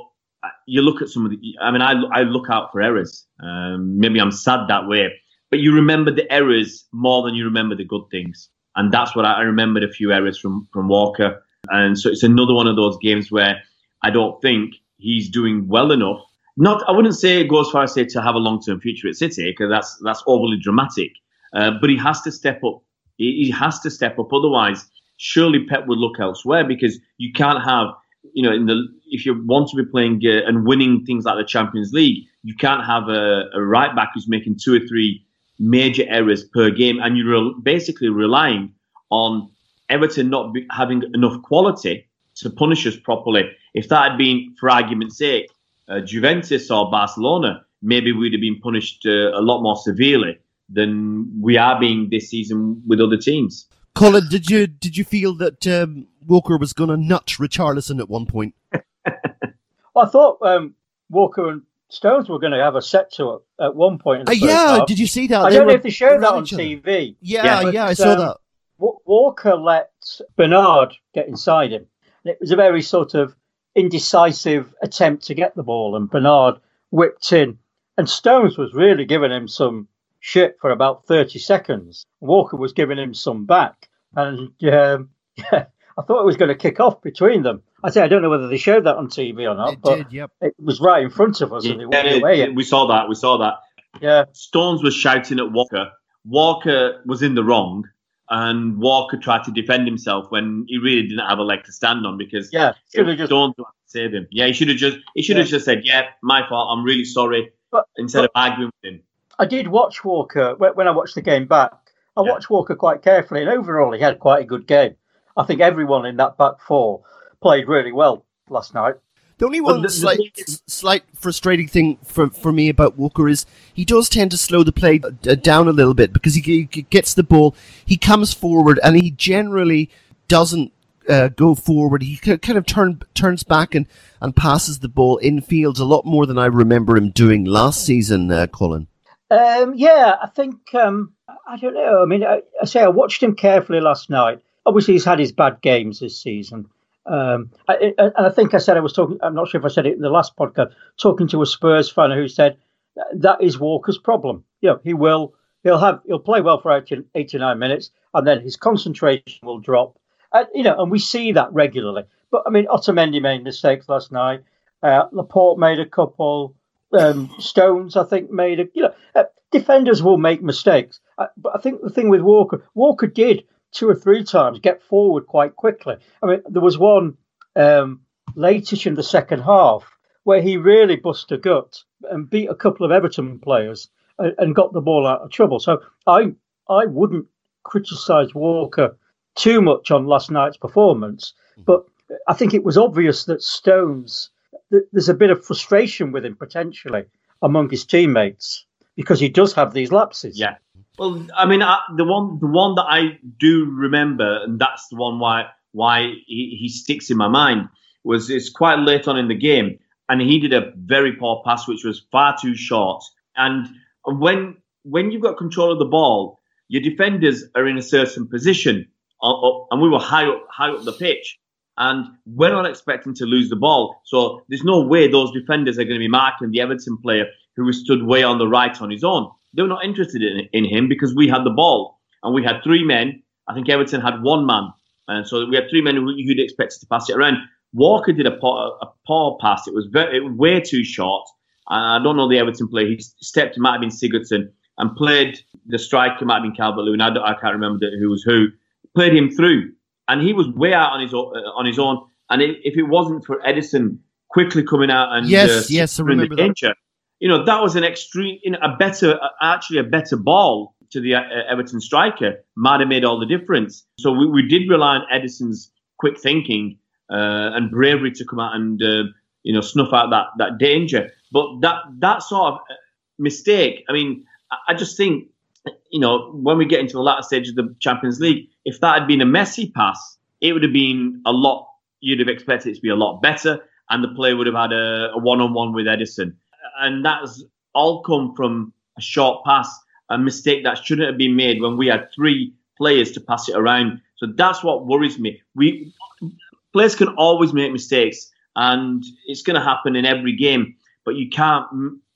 [0.68, 1.38] you look at some of the.
[1.62, 3.26] I mean, I, I look out for errors.
[3.42, 5.12] Um, maybe I'm sad that way,
[5.50, 9.26] but you remember the errors more than you remember the good things, and that's what
[9.26, 12.76] I, I remembered a few errors from from Walker, and so it's another one of
[12.76, 13.62] those games where
[14.04, 16.22] I don't think he's doing well enough
[16.60, 19.08] not I wouldn't say it goes far as say to have a long term future
[19.08, 21.14] at City because that's that's overly dramatic.
[21.56, 22.84] Uh, but he has to step up.
[23.18, 24.32] He, he, has to step up.
[24.32, 24.86] Otherwise,
[25.20, 27.88] surely Pep would look elsewhere because you can't have
[28.34, 31.38] you know in the if you want to be playing uh, and winning things like
[31.38, 35.26] the Champions League, you can't have a, a right back who's making two or three
[35.60, 38.74] major errors per game, and you're re- basically relying
[39.10, 39.52] on
[39.90, 43.44] Everton not be, having enough quality to punish us properly.
[43.74, 45.50] If that had been, for argument's sake,
[45.90, 50.38] uh, Juventus or Barcelona, maybe we'd have been punished uh, a lot more severely
[50.70, 53.68] than we are being this season with other teams.
[54.00, 58.08] Colin, did you did you feel that um, Walker was going to nut Richarlison at
[58.08, 58.56] one point?
[58.74, 60.76] I thought um,
[61.10, 64.30] Walker and Stones were going to have a set to it at one point.
[64.30, 64.88] Uh, yeah, half.
[64.88, 65.42] did you see that?
[65.42, 67.18] I they don't know if they showed that on TV.
[67.20, 68.38] Yeah, yeah, but, yeah I saw um, that.
[68.78, 69.92] Walker let
[70.38, 71.86] Bernard get inside him.
[72.24, 73.36] And it was a very sort of
[73.76, 76.56] indecisive attempt to get the ball, and Bernard
[76.92, 77.60] whipped in.
[77.98, 79.90] And Stones was really giving him some
[80.22, 82.06] shit for about 30 seconds.
[82.22, 83.89] Walker was giving him some back.
[84.16, 85.66] And um, yeah,
[85.98, 87.64] I thought it was going to kick off between them.
[87.84, 89.96] I say I don't know whether they showed that on TV or not, it but
[89.96, 90.32] did, yep.
[90.42, 92.42] it was right in front of us, yeah, and they walked it, away.
[92.42, 93.08] It, we saw that.
[93.08, 93.54] We saw that.
[94.02, 94.26] Yeah.
[94.34, 95.92] Stones was shouting at Walker.
[96.26, 97.86] Walker was in the wrong,
[98.30, 102.06] and Walker tried to defend himself when he really didn't have a leg to stand
[102.06, 104.28] on because yeah, should have just Stones save him.
[104.30, 105.52] Yeah, he should have just he should have yeah.
[105.52, 106.70] just said, "Yeah, my fault.
[106.78, 109.02] I'm really sorry." but, instead but, of arguing with him.
[109.38, 111.72] I did watch Walker when I watched the game back.
[112.20, 112.32] I yeah.
[112.32, 114.96] watched Walker quite carefully, and overall, he had quite a good game.
[115.38, 117.04] I think everyone in that back four
[117.42, 118.96] played really well last night.
[119.38, 123.46] The only one the, slight, the, slight frustrating thing for, for me about Walker is
[123.74, 126.66] he does tend to slow the play uh, down a little bit because he, he
[126.66, 127.56] gets the ball,
[127.86, 129.90] he comes forward, and he generally
[130.28, 130.74] doesn't
[131.08, 132.04] uh, go forward.
[132.04, 133.88] He kind of turn, turns back and,
[134.22, 137.86] and passes the ball in fields a lot more than I remember him doing last
[137.86, 138.88] season, uh, Colin.
[139.32, 141.14] Um, yeah, I think, um,
[141.48, 142.02] I don't know.
[142.02, 144.40] I mean, I, I, say I watched him carefully last night.
[144.66, 146.70] Obviously, he's had his bad games this season.
[147.06, 149.18] Um, I, and I think I said I was talking.
[149.24, 150.74] I'm not sure if I said it in the last podcast.
[151.02, 152.58] Talking to a Spurs fan who said
[153.14, 154.44] that is Walker's problem.
[154.62, 158.42] You know, he will he'll have he'll play well for 80, 89 minutes, and then
[158.42, 159.98] his concentration will drop.
[160.34, 162.04] And, you know, and we see that regularly.
[162.32, 164.44] But I mean, Otamendi made mistakes last night.
[164.84, 166.56] Uh, Laporte made a couple.
[166.92, 168.66] Um, Stones, I think, made a.
[168.74, 171.00] You know, uh, defenders will make mistakes.
[171.38, 175.28] But I think the thing with Walker, Walker did two or three times get forward
[175.28, 175.96] quite quickly.
[176.24, 177.18] I mean, there was one
[177.56, 178.02] um,
[178.36, 179.84] latish in the second half
[180.24, 184.56] where he really bust a gut and beat a couple of Everton players and, and
[184.56, 185.60] got the ball out of trouble.
[185.60, 186.34] So I
[186.70, 187.28] I wouldn't
[187.64, 188.98] criticise Walker
[189.36, 191.64] too much on last night's performance, mm-hmm.
[191.64, 191.86] but
[192.28, 194.32] I think it was obvious that Stones
[194.70, 197.06] there's a bit of frustration with him potentially
[197.42, 200.40] among his teammates because he does have these lapses.
[200.40, 200.56] Yeah,
[201.00, 201.60] well, I mean,
[201.96, 206.58] the one the one that I do remember, and that's the one why why he,
[206.60, 207.70] he sticks in my mind
[208.04, 211.68] was it's quite late on in the game, and he did a very poor pass
[211.68, 213.04] which was far too short.
[213.36, 213.68] And
[214.06, 218.86] when when you've got control of the ball, your defenders are in a certain position,
[219.24, 221.40] uh, uh, and we were high up high up the pitch,
[221.78, 224.02] and we're not expecting to lose the ball.
[224.06, 227.66] So there's no way those defenders are going to be marking the Everton player who
[227.66, 229.30] was stood way on the right on his own.
[229.54, 232.62] They were not interested in, in him because we had the ball and we had
[232.64, 233.22] three men.
[233.48, 234.72] I think Everton had one man.
[235.08, 237.38] And so we had three men who you'd expected to pass it around.
[237.74, 239.68] Walker did a poor, a poor pass.
[239.68, 241.28] It was, very, it was way too short.
[241.68, 242.88] I don't know the Everton player.
[242.88, 246.84] He stepped, it might have been Sigurdsson, and played the striker, might have been Calvert
[246.84, 247.02] Lewin.
[247.02, 248.48] I, I can't remember who was who.
[248.96, 249.72] Played him through.
[250.08, 251.36] And he was way out on his own.
[251.36, 252.04] On his own.
[252.30, 256.36] And if it wasn't for Ederson quickly coming out and yes, uh, yes, I remember
[256.36, 256.76] the danger,
[257.20, 261.02] you know, that was an extreme, you know, a better, actually a better ball to
[261.02, 263.86] the uh, Everton striker might have made all the difference.
[264.00, 266.78] So we, we did rely on Ederson's quick thinking
[267.12, 269.04] uh, and bravery to come out and uh,
[269.44, 271.12] you know snuff out that that danger.
[271.32, 272.74] But that that sort of uh,
[273.18, 275.28] mistake, I mean, I, I just think
[275.92, 279.00] you know when we get into the latter stage of the Champions League, if that
[279.00, 281.68] had been a messy pass, it would have been a lot.
[282.00, 284.72] You'd have expected it to be a lot better, and the player would have had
[284.72, 286.36] a, a one-on-one with Ederson
[286.80, 289.70] and that's all come from a short pass,
[290.10, 293.56] a mistake that shouldn't have been made when we had three players to pass it
[293.56, 294.02] around.
[294.18, 295.42] So that's what worries me.
[295.56, 295.94] We
[296.74, 300.76] players can always make mistakes, and it's going to happen in every game.
[301.06, 301.66] But you can't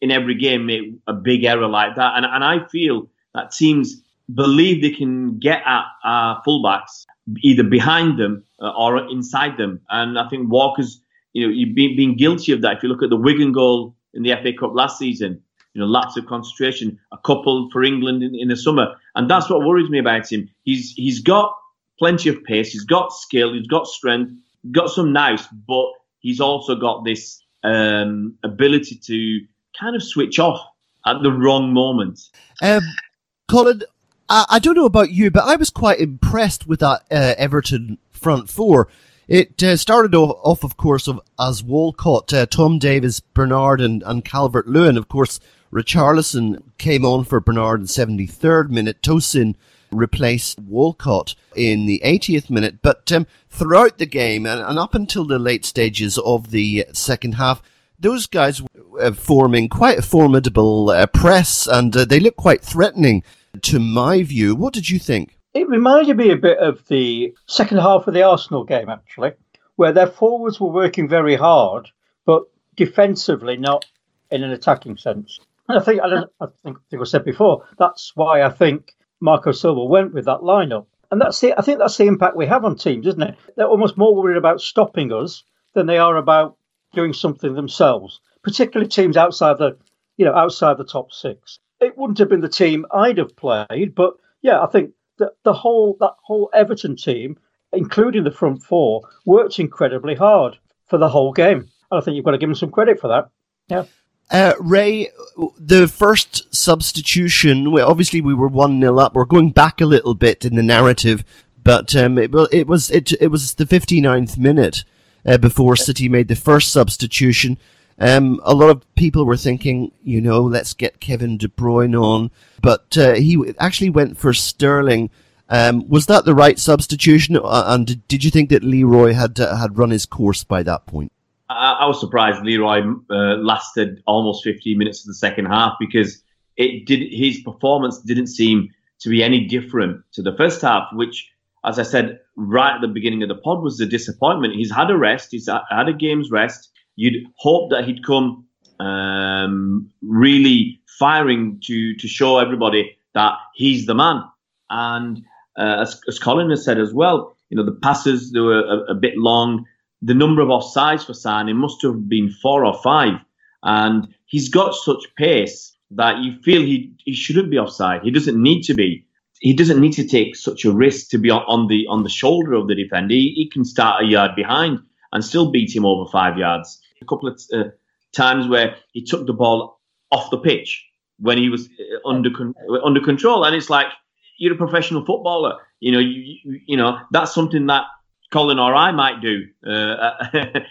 [0.01, 2.17] in every game make a big error like that.
[2.17, 4.01] And and I feel that teams
[4.33, 7.05] believe they can get at our fullbacks
[7.41, 9.81] either behind them uh, or inside them.
[9.89, 11.01] And I think Walker's,
[11.33, 12.77] you know, you've been, been guilty of that.
[12.77, 15.41] If you look at the Wigan goal in the FA Cup last season.
[15.73, 19.49] You know, lots of concentration, a couple for England in, in the summer, and that's
[19.49, 20.49] what worries me about him.
[20.63, 21.55] He's he's got
[21.97, 24.31] plenty of pace, he's got skill, he's got strength,
[24.71, 25.85] got some nice, but
[26.19, 29.39] he's also got this um, ability to
[29.79, 30.59] kind of switch off
[31.05, 32.19] at the wrong moment.
[32.61, 32.83] Um,
[33.49, 33.83] Colin,
[34.29, 37.97] I, I, don't know about you, but I was quite impressed with that uh, Everton
[38.09, 38.89] front four.
[39.33, 44.23] It uh, started off, of course, of, as Walcott, uh, Tom Davies, Bernard, and, and
[44.23, 44.95] Calvert Lewin.
[44.95, 45.39] Of course,
[45.73, 49.01] Richarlison came on for Bernard in 73rd minute.
[49.01, 49.55] Tosun
[49.91, 52.83] replaced Walcott in the 80th minute.
[52.83, 57.33] But um, throughout the game and, and, up until the late stages of the second
[57.33, 57.63] half,
[57.97, 62.61] those guys were uh, forming quite a formidable uh, press and uh, they looked quite
[62.61, 63.23] threatening
[63.63, 64.53] to my view.
[64.53, 65.39] What did you think?
[65.53, 69.33] It reminded me a bit of the second half of the Arsenal game, actually,
[69.75, 71.89] where their forwards were working very hard,
[72.25, 72.43] but
[72.75, 73.85] defensively not
[74.31, 75.39] in an attacking sense.
[75.69, 78.49] And I think I, don't, I think, I think I said before that's why I
[78.49, 82.35] think Marco Silva went with that lineup, and that's the I think that's the impact
[82.35, 83.37] we have on teams, isn't it?
[83.55, 85.43] They're almost more worried about stopping us
[85.73, 86.57] than they are about
[86.93, 89.77] doing something themselves, particularly teams outside the
[90.17, 91.59] you know outside the top six.
[91.79, 94.91] It wouldn't have been the team I'd have played, but yeah, I think
[95.23, 97.37] the, the whole that whole Everton team,
[97.71, 100.57] including the front four, worked incredibly hard
[100.87, 101.69] for the whole game.
[101.91, 103.29] And I think you've got to give them some credit for that.
[103.67, 103.85] Yeah.
[104.31, 105.09] Uh, Ray,
[105.57, 109.13] the first substitution, well, obviously we were 1 0 up.
[109.13, 111.23] We're going back a little bit in the narrative,
[111.61, 114.83] but um, it, it was it, it was the 59th minute
[115.25, 117.57] uh, before City made the first substitution.
[117.99, 122.31] Um, a lot of people were thinking, you know, let's get Kevin De Bruyne on,
[122.61, 125.09] but uh, he actually went for Sterling.
[125.49, 129.55] Um, was that the right substitution, uh, and did, you think that Leroy had uh,
[129.55, 131.11] had run his course by that point?
[131.49, 136.23] I, I was surprised Leroy uh, lasted almost 15 minutes of the second half because
[136.57, 138.69] it did his performance didn't seem
[139.01, 141.29] to be any different to the first half, which,
[141.63, 144.55] as I said right at the beginning of the pod, was a disappointment.
[144.55, 146.71] He's had a rest, he's had a game's rest.
[146.95, 148.45] You'd hope that he'd come
[148.79, 154.23] um, really firing to to show everybody that he's the man.
[154.69, 155.23] And
[155.57, 158.91] uh, as, as Colin has said as well, you know the passes they were a,
[158.91, 159.65] a bit long
[160.03, 163.13] the number of offsides for Sané must have been four or five.
[163.63, 168.01] And he's got such pace that you feel he, he shouldn't be offside.
[168.03, 169.05] He doesn't need to be.
[169.39, 172.09] He doesn't need to take such a risk to be on, on the on the
[172.09, 173.13] shoulder of the defender.
[173.13, 174.79] He, he, can start a yard behind
[175.11, 176.79] and still beat him over five yards.
[177.03, 177.69] A couple of uh,
[178.13, 179.79] times where he took the ball
[180.11, 180.85] off the pitch
[181.19, 182.29] when he was uh, under
[182.83, 183.87] under control, and it's like
[184.37, 185.59] you're a professional footballer.
[185.79, 187.83] You know, you, you know that's something that
[188.31, 190.65] Colin or I might do uh, at,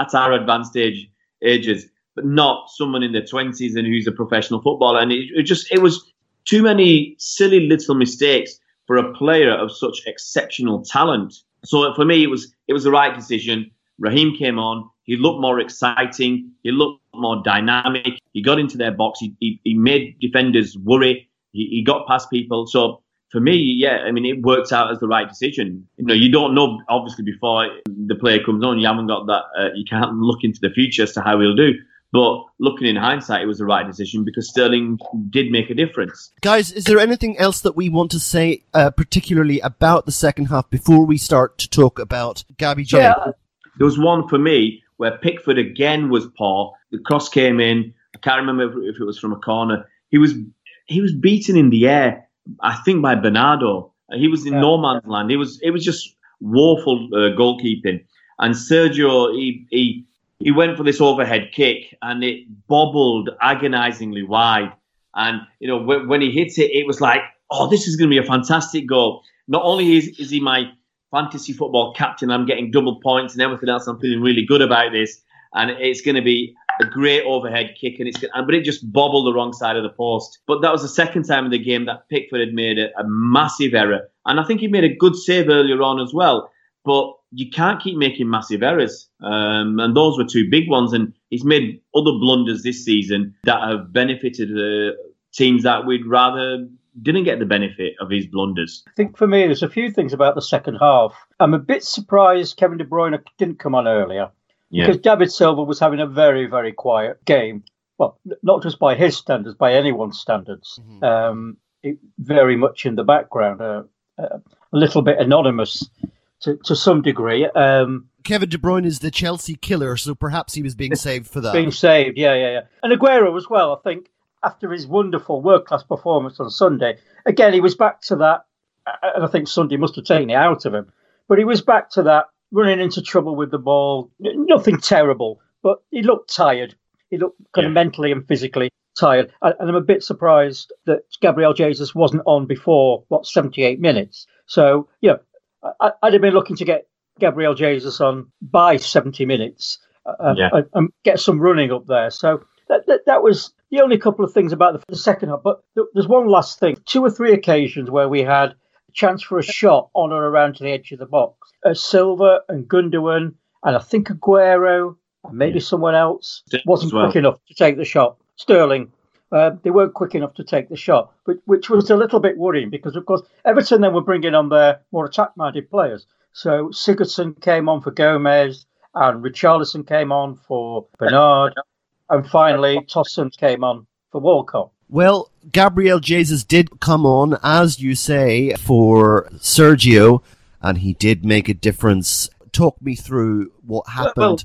[0.00, 1.10] at, our advanced age
[1.42, 5.00] ages, but not someone in their twenties and who's a professional footballer.
[5.00, 6.12] And it, it, just it was
[6.44, 11.34] too many silly little mistakes for a player of such exceptional talent.
[11.64, 13.70] So for me, it was it was the right decision.
[13.98, 14.88] Raheem came on.
[15.10, 16.52] He looked more exciting.
[16.62, 18.20] He looked more dynamic.
[18.32, 19.18] He got into their box.
[19.18, 21.28] He, he, he made defenders worry.
[21.50, 22.68] He, he got past people.
[22.68, 23.02] So
[23.32, 25.88] for me, yeah, I mean, it works out as the right decision.
[25.96, 28.78] You know, you don't know obviously before the player comes on.
[28.78, 29.42] You haven't got that.
[29.58, 31.72] Uh, you can't look into the future as to how he'll do.
[32.12, 36.30] But looking in hindsight, it was the right decision because Sterling did make a difference.
[36.40, 40.46] Guys, is there anything else that we want to say, uh, particularly about the second
[40.46, 42.98] half, before we start to talk about Gabby J?
[42.98, 43.32] Yeah.
[43.78, 46.74] There was one for me where Pickford again was poor.
[46.92, 47.94] The cross came in.
[48.14, 49.88] I can't remember if it was from a corner.
[50.10, 50.34] He was
[50.86, 52.28] he was beaten in the air
[52.60, 53.92] I think by Bernardo.
[54.12, 54.60] He was in yeah.
[54.60, 55.30] no man's land.
[55.30, 58.04] It was it was just woeful uh, goalkeeping.
[58.38, 60.04] And Sergio, he, he
[60.38, 64.72] he went for this overhead kick and it bobbled agonizingly wide.
[65.14, 68.10] And you know when, when he hits it, it was like, oh, this is going
[68.10, 69.22] to be a fantastic goal.
[69.48, 70.70] Not only is, is he my
[71.10, 73.86] fantasy football captain, I'm getting double points and everything else.
[73.86, 75.22] I'm feeling really good about this,
[75.54, 78.90] and it's going to be a great overhead kick, and it's gonna, but it just
[78.92, 80.38] bobbled the wrong side of the post.
[80.46, 83.04] But that was the second time in the game that Pickford had made a, a
[83.04, 86.50] massive error, and I think he made a good save earlier on as well.
[86.84, 90.92] But you can't keep making massive errors, um, and those were two big ones.
[90.92, 94.96] And he's made other blunders this season that have benefited uh,
[95.32, 96.66] teams that we'd rather
[97.02, 98.82] didn't get the benefit of his blunders.
[98.88, 101.14] I think for me, there's a few things about the second half.
[101.38, 104.30] I'm a bit surprised Kevin De Bruyne didn't come on earlier.
[104.70, 104.86] Yeah.
[104.86, 107.64] Because David Silva was having a very, very quiet game.
[107.98, 110.78] Well, not just by his standards, by anyone's standards.
[110.80, 111.04] Mm-hmm.
[111.04, 113.82] Um, it, very much in the background, uh,
[114.18, 114.38] uh,
[114.72, 115.88] a little bit anonymous
[116.40, 117.46] to, to some degree.
[117.46, 121.40] Um, Kevin De Bruyne is the Chelsea killer, so perhaps he was being saved for
[121.40, 121.52] that.
[121.52, 122.60] Being saved, yeah, yeah, yeah.
[122.82, 124.10] And Aguero as well, I think,
[124.44, 128.44] after his wonderful world class performance on Sunday, again, he was back to that.
[129.02, 130.90] And I think Sunday must have taken it out of him,
[131.28, 134.10] but he was back to that running into trouble with the ball.
[134.18, 136.74] Nothing terrible, but he looked tired.
[137.10, 137.68] He looked kind yeah.
[137.68, 139.32] of mentally and physically tired.
[139.42, 144.26] And I'm a bit surprised that Gabriel Jesus wasn't on before, what, 78 minutes.
[144.46, 146.86] So, you know, I, would have been looking to get
[147.18, 150.48] Gabriel Jesus on by 70 minutes uh, yeah.
[150.52, 152.10] and, and, get some running up there.
[152.10, 155.42] So that, that, that, was the only couple of things about the, the second half.
[155.42, 155.62] But
[155.92, 156.76] there's one last thing.
[156.86, 160.56] Two or three occasions where we had a chance for a shot on or around
[160.56, 165.38] to the edge of the box uh, Silva and Gundogan, and I think Aguero, and
[165.38, 165.64] maybe yeah.
[165.64, 167.06] someone else wasn't well.
[167.06, 168.16] quick enough to take the shot.
[168.36, 168.90] Sterling,
[169.32, 172.38] uh, they weren't quick enough to take the shot, which, which was a little bit
[172.38, 176.06] worrying because, of course, Everton then were bringing on their more attack-minded players.
[176.32, 181.54] So Sigurdsson came on for Gomez, and Richarlison came on for Bernard,
[182.10, 184.70] and finally Tosun came on for Walcott.
[184.88, 190.22] Well, Gabriel Jesus did come on, as you say, for Sergio
[190.62, 192.28] and he did make a difference.
[192.52, 194.14] Talk me through what happened.
[194.16, 194.38] Well,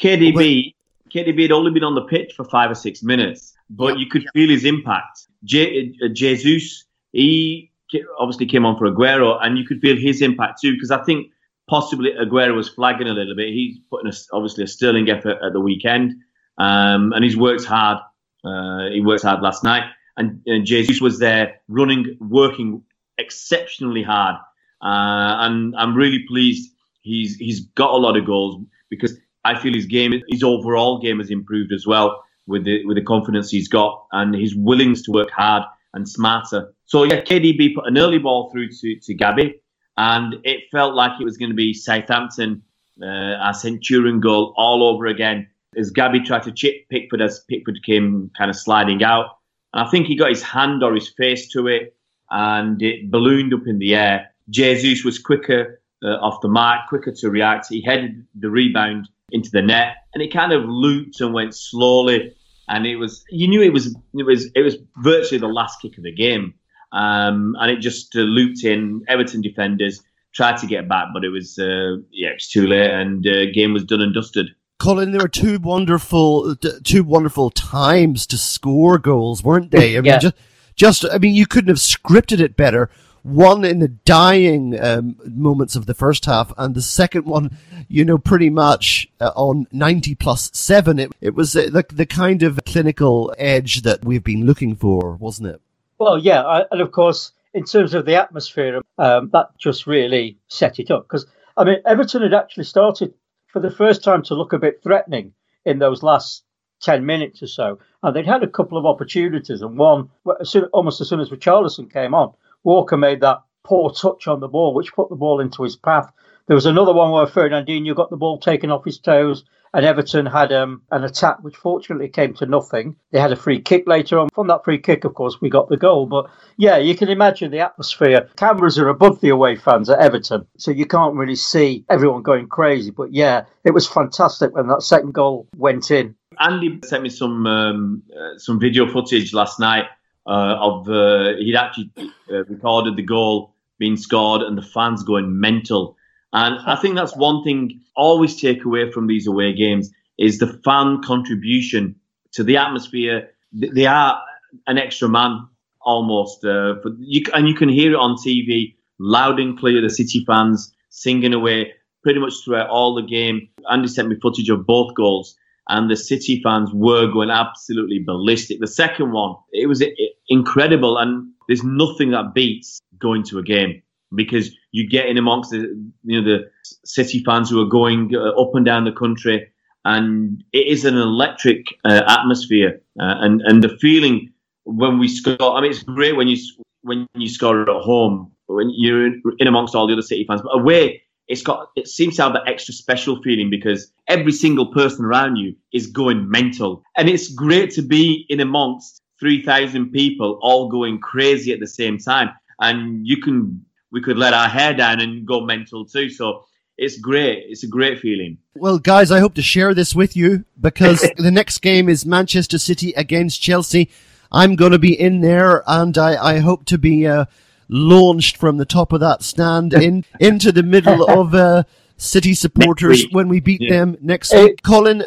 [0.00, 0.74] KDB,
[1.14, 4.24] KDB had only been on the pitch for five or six minutes, but you could
[4.32, 5.26] feel his impact.
[5.44, 7.70] Je- uh, Jesus, he
[8.18, 11.28] obviously came on for Aguero, and you could feel his impact too, because I think
[11.68, 13.48] possibly Aguero was flagging a little bit.
[13.48, 16.14] He's putting a, obviously a sterling effort at the weekend,
[16.60, 17.98] um, and he's worked hard.
[18.44, 19.84] Uh, he worked hard last night,
[20.16, 22.82] and, and Jesus was there running, working
[23.18, 24.36] exceptionally hard,
[24.82, 26.70] uh, and I'm really pleased.
[27.02, 31.18] He's he's got a lot of goals because I feel his game, his overall game
[31.18, 35.12] has improved as well with the with the confidence he's got and his willingness to
[35.12, 35.62] work hard
[35.94, 36.74] and smarter.
[36.84, 39.62] So yeah, KDB put an early ball through to, to Gabby,
[39.96, 42.62] and it felt like it was going to be Southampton,
[43.02, 43.06] uh,
[43.46, 45.46] our Centurion goal all over again.
[45.76, 49.38] As Gabby tried to chip Pickford as Pickford came kind of sliding out,
[49.72, 51.96] and I think he got his hand or his face to it,
[52.30, 54.30] and it ballooned up in the air.
[54.48, 57.68] Jesus was quicker uh, off the mark, quicker to react.
[57.68, 62.34] He headed the rebound into the net, and it kind of looped and went slowly.
[62.68, 65.98] And it was you knew it was it was it was virtually the last kick
[65.98, 66.54] of the game,
[66.92, 69.04] um, and it just uh, looped in.
[69.08, 70.02] Everton defenders
[70.32, 73.46] tried to get back, but it was uh, yeah, it was too late, and uh,
[73.52, 74.50] game was done and dusted.
[74.80, 79.96] Colin, there were two wonderful, two wonderful times to score goals, weren't they?
[79.96, 80.18] I mean, yeah.
[80.18, 80.34] just,
[80.74, 82.90] just, I mean, you couldn't have scripted it better
[83.22, 87.56] one in the dying um, moments of the first half, and the second one,
[87.88, 90.98] you know, pretty much uh, on 90 plus seven.
[90.98, 95.16] It, it was uh, the, the kind of clinical edge that we've been looking for,
[95.16, 95.60] wasn't it?
[95.98, 96.42] Well, yeah.
[96.42, 100.90] I, and of course, in terms of the atmosphere, um, that just really set it
[100.90, 101.04] up.
[101.04, 101.26] Because,
[101.56, 103.12] I mean, Everton had actually started
[103.52, 105.32] for the first time to look a bit threatening
[105.64, 106.44] in those last
[106.82, 107.78] 10 minutes or so.
[108.02, 110.08] And they'd had a couple of opportunities, and one,
[110.40, 112.32] as soon, almost as soon as Richarlison came on,
[112.64, 116.10] Walker made that poor touch on the ball, which put the ball into his path.
[116.46, 120.26] There was another one where Fernandinho got the ball taken off his toes, and Everton
[120.26, 122.96] had um, an attack which fortunately came to nothing.
[123.12, 124.28] They had a free kick later on.
[124.34, 126.06] From that free kick, of course, we got the goal.
[126.06, 126.26] But
[126.56, 128.28] yeah, you can imagine the atmosphere.
[128.36, 132.48] Cameras are above the away fans at Everton, so you can't really see everyone going
[132.48, 132.90] crazy.
[132.90, 136.16] But yeah, it was fantastic when that second goal went in.
[136.38, 139.86] Andy sent me some um, uh, some video footage last night
[140.26, 141.90] uh, of uh, he'd actually
[142.30, 145.96] uh, recorded the goal being scored and the fans going mental.
[146.32, 150.60] And I think that's one thing always take away from these away games is the
[150.64, 151.96] fan contribution
[152.32, 153.30] to the atmosphere.
[153.52, 154.22] They are
[154.66, 155.48] an extra man
[155.82, 159.80] almost, uh, you, and you can hear it on TV loud and clear.
[159.80, 161.72] The City fans singing away
[162.02, 163.48] pretty much throughout all the game.
[163.70, 165.36] Andy sent me footage of both goals,
[165.68, 168.60] and the City fans were going absolutely ballistic.
[168.60, 169.82] The second one, it was
[170.28, 173.82] incredible, and there's nothing that beats going to a game
[174.14, 175.58] because you get in amongst the
[176.04, 176.50] you know the
[176.84, 179.50] City fans who are going uh, up and down the country,
[179.84, 184.32] and it is an electric uh, atmosphere, uh, and and the feeling
[184.64, 185.56] when we score.
[185.56, 186.36] I mean, it's great when you
[186.82, 189.06] when you score at home, when you're
[189.38, 192.32] in amongst all the other City fans, but away it's got it seems to have
[192.32, 197.32] that extra special feeling because every single person around you is going mental and it's
[197.32, 203.06] great to be in amongst 3000 people all going crazy at the same time and
[203.06, 206.44] you can we could let our hair down and go mental too so
[206.78, 210.44] it's great it's a great feeling well guys i hope to share this with you
[210.60, 213.90] because the next game is manchester city against chelsea
[214.32, 217.26] i'm going to be in there and i, I hope to be uh,
[217.68, 221.62] launched from the top of that stand in into the middle of uh,
[222.00, 223.70] City supporters when we beat yeah.
[223.70, 224.62] them next week.
[224.62, 225.04] Colin,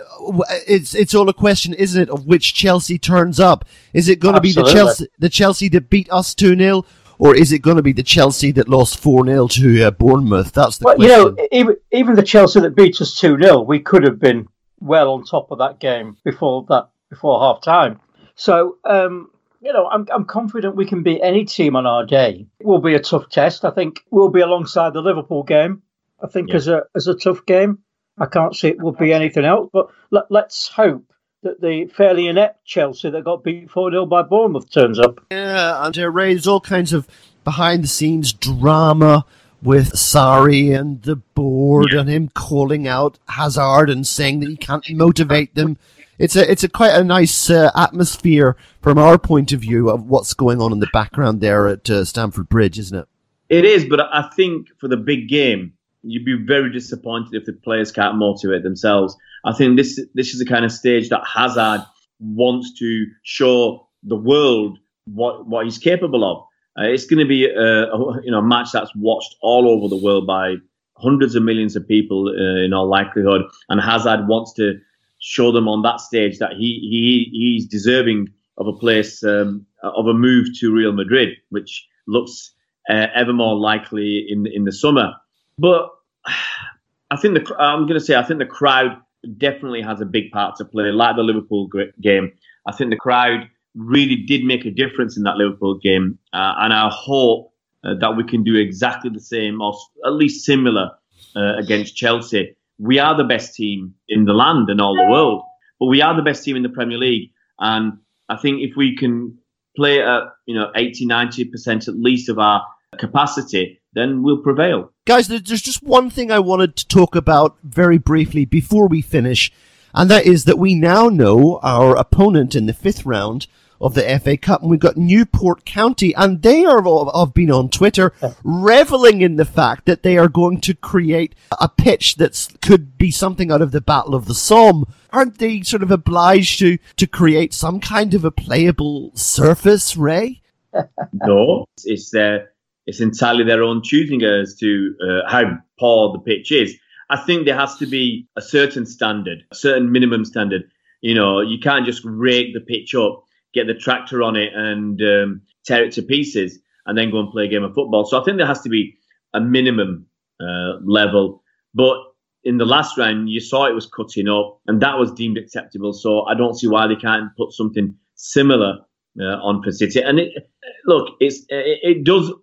[0.67, 3.65] it's it's all a question, isn't it, of which Chelsea turns up?
[3.93, 6.85] Is it going to be the Chelsea the Chelsea that beat us two 0
[7.23, 10.51] or is it going to be the Chelsea that lost 4 0 to uh, Bournemouth?
[10.51, 11.19] That's the well, question.
[11.19, 14.45] You know, even, even the Chelsea that beat us 2 0, we could have been
[14.81, 18.01] well on top of that game before that before half time.
[18.35, 22.45] So um, you know, I'm, I'm confident we can beat any team on our day.
[22.59, 23.63] It will be a tough test.
[23.63, 25.81] I think we'll be alongside the Liverpool game.
[26.21, 26.55] I think yeah.
[26.55, 27.79] as a as a tough game.
[28.17, 29.69] I can't see it will be anything else.
[29.71, 31.05] But let, let's hope
[31.43, 35.25] that the fairly inept Chelsea that got beat 4 0 by Bournemouth turns up.
[35.31, 37.07] Yeah, and it raised all kinds of
[37.43, 39.25] behind the scenes drama
[39.61, 42.01] with Sarri and the board yeah.
[42.01, 45.77] and him calling out Hazard and saying that he can't motivate them
[46.19, 50.07] it's a it's a quite a nice uh, atmosphere from our point of view of
[50.07, 53.07] what's going on in the background there at uh, Stamford Bridge, isn't it?
[53.49, 55.73] It is, but I think for the big game,
[56.03, 59.15] you'd be very disappointed if the players can't motivate themselves.
[59.45, 61.85] I think this this is the kind of stage that Hazard
[62.19, 66.45] wants to show the world what what he's capable of.
[66.77, 70.01] Uh, it's going to be a, a, you know match that's watched all over the
[70.01, 70.55] world by
[70.97, 74.79] hundreds of millions of people uh, in all likelihood, and Hazard wants to
[75.19, 80.07] show them on that stage that he he he's deserving of a place um, of
[80.07, 82.53] a move to Real Madrid, which looks
[82.89, 85.13] uh, ever more likely in in the summer.
[85.57, 85.89] But
[87.11, 88.97] I think the I'm going to say I think the crowd
[89.37, 91.69] definitely has a big part to play, like the Liverpool
[92.01, 92.31] game.
[92.67, 96.73] I think the crowd really did make a difference in that Liverpool game, uh, and
[96.73, 99.75] I hope uh, that we can do exactly the same or
[100.05, 100.91] at least similar
[101.35, 102.55] uh, against Chelsea.
[102.79, 105.43] We are the best team in the land and all the world,
[105.79, 107.93] but we are the best team in the Premier League, and
[108.29, 109.37] I think if we can
[109.75, 112.65] play at you know 80, 90 percent at least of our
[112.97, 114.92] capacity, then we'll prevail.
[115.05, 119.51] Guys, there's just one thing I wanted to talk about very briefly before we finish,
[119.93, 123.47] and that is that we now know our opponent in the fifth round
[123.81, 126.81] of the FA Cup, and we've got Newport County, and they are
[127.17, 128.13] have been on Twitter
[128.45, 133.11] reveling in the fact that they are going to create a pitch that could be
[133.11, 134.85] something out of the Battle of the Somme.
[135.11, 140.41] Aren't they sort of obliged to to create some kind of a playable surface, Ray?
[141.13, 142.45] no, it's their uh,
[142.85, 145.43] it's entirely their own choosing as to uh, how
[145.79, 146.75] poor the pitch is.
[147.09, 150.63] I think there has to be a certain standard, a certain minimum standard.
[151.01, 153.23] You know, you can't just rake the pitch up
[153.53, 157.31] get the tractor on it and um, tear it to pieces and then go and
[157.31, 158.05] play a game of football.
[158.05, 158.95] So I think there has to be
[159.33, 160.07] a minimum
[160.41, 161.43] uh, level.
[161.73, 161.97] But
[162.43, 165.93] in the last round, you saw it was cutting up, and that was deemed acceptable.
[165.93, 168.79] So I don't see why they can't put something similar
[169.19, 170.01] uh, on for City.
[170.01, 170.51] And it,
[170.85, 172.33] look, it's it, it, does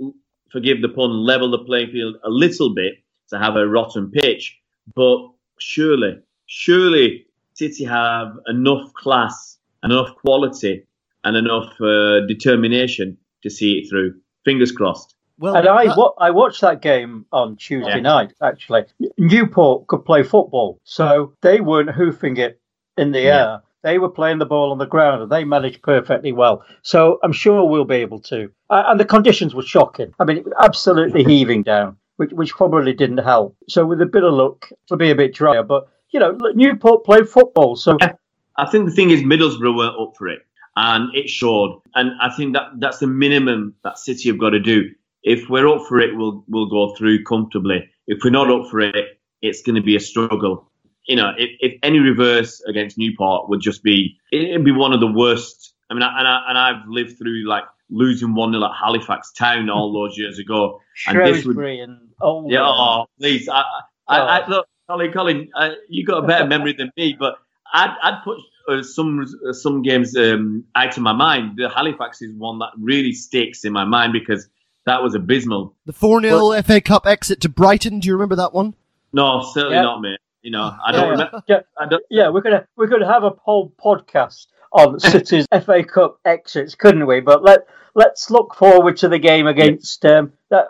[0.51, 2.95] forgive the pun, level the playing field a little bit
[3.31, 4.59] to have a rotten pitch,
[4.95, 5.19] but
[5.59, 10.85] surely, surely City have enough class, enough quality
[11.25, 14.15] and enough uh, determination to see it through.
[14.45, 15.15] Fingers crossed.
[15.39, 18.01] Well, and I, wa- I watched that game on Tuesday yeah.
[18.01, 18.33] night.
[18.43, 18.85] Actually,
[19.17, 22.61] Newport could play football, so they weren't hoofing it
[22.99, 23.37] in the yeah.
[23.37, 23.63] air.
[23.83, 26.65] They were playing the ball on the ground, and they managed perfectly well.
[26.83, 28.51] So I'm sure we'll be able to.
[28.69, 30.13] Uh, and the conditions were shocking.
[30.19, 33.57] I mean, it was absolutely heaving down, which, which probably didn't help.
[33.69, 35.63] So with a bit of luck, it'll be a bit drier.
[35.63, 37.97] But you know, Newport played football, so.
[38.57, 40.41] I think the thing is, Middlesbrough weren't up for it
[40.77, 41.81] and it showed.
[41.95, 44.91] And I think that that's the minimum that City have got to do.
[45.23, 47.89] If we're up for it, we'll we'll go through comfortably.
[48.07, 50.71] If we're not up for it, it's going to be a struggle.
[51.07, 55.01] You know, if, if any reverse against Newport would just be, it'd be one of
[55.01, 55.75] the worst.
[55.91, 59.69] I mean, and I and I've lived through like losing one 0 at Halifax Town
[59.71, 60.81] all those years ago.
[61.07, 62.11] And this would, and
[62.49, 63.65] yeah, oh, please, I,
[64.07, 67.37] I, I, look, Colin, Colin, uh, you got a better memory than me, but
[67.73, 68.39] I'd, I'd put
[68.69, 71.57] uh, some uh, some games um, out of my mind.
[71.57, 74.49] The Halifax is one that really sticks in my mind because
[74.87, 75.75] that was abysmal.
[75.87, 78.01] The 4 0 FA Cup exit to Brighton.
[78.01, 78.75] Do you remember that one?
[79.13, 79.85] No, certainly yep.
[79.85, 80.19] not, mate.
[80.43, 81.43] You know, I don't yeah, remember.
[81.47, 86.19] Yeah, don't, yeah, we're gonna we're gonna have a whole podcast on City's FA Cup
[86.25, 87.21] exits, couldn't we?
[87.21, 90.05] But let let's look forward to the game against.
[90.07, 90.69] Um, that,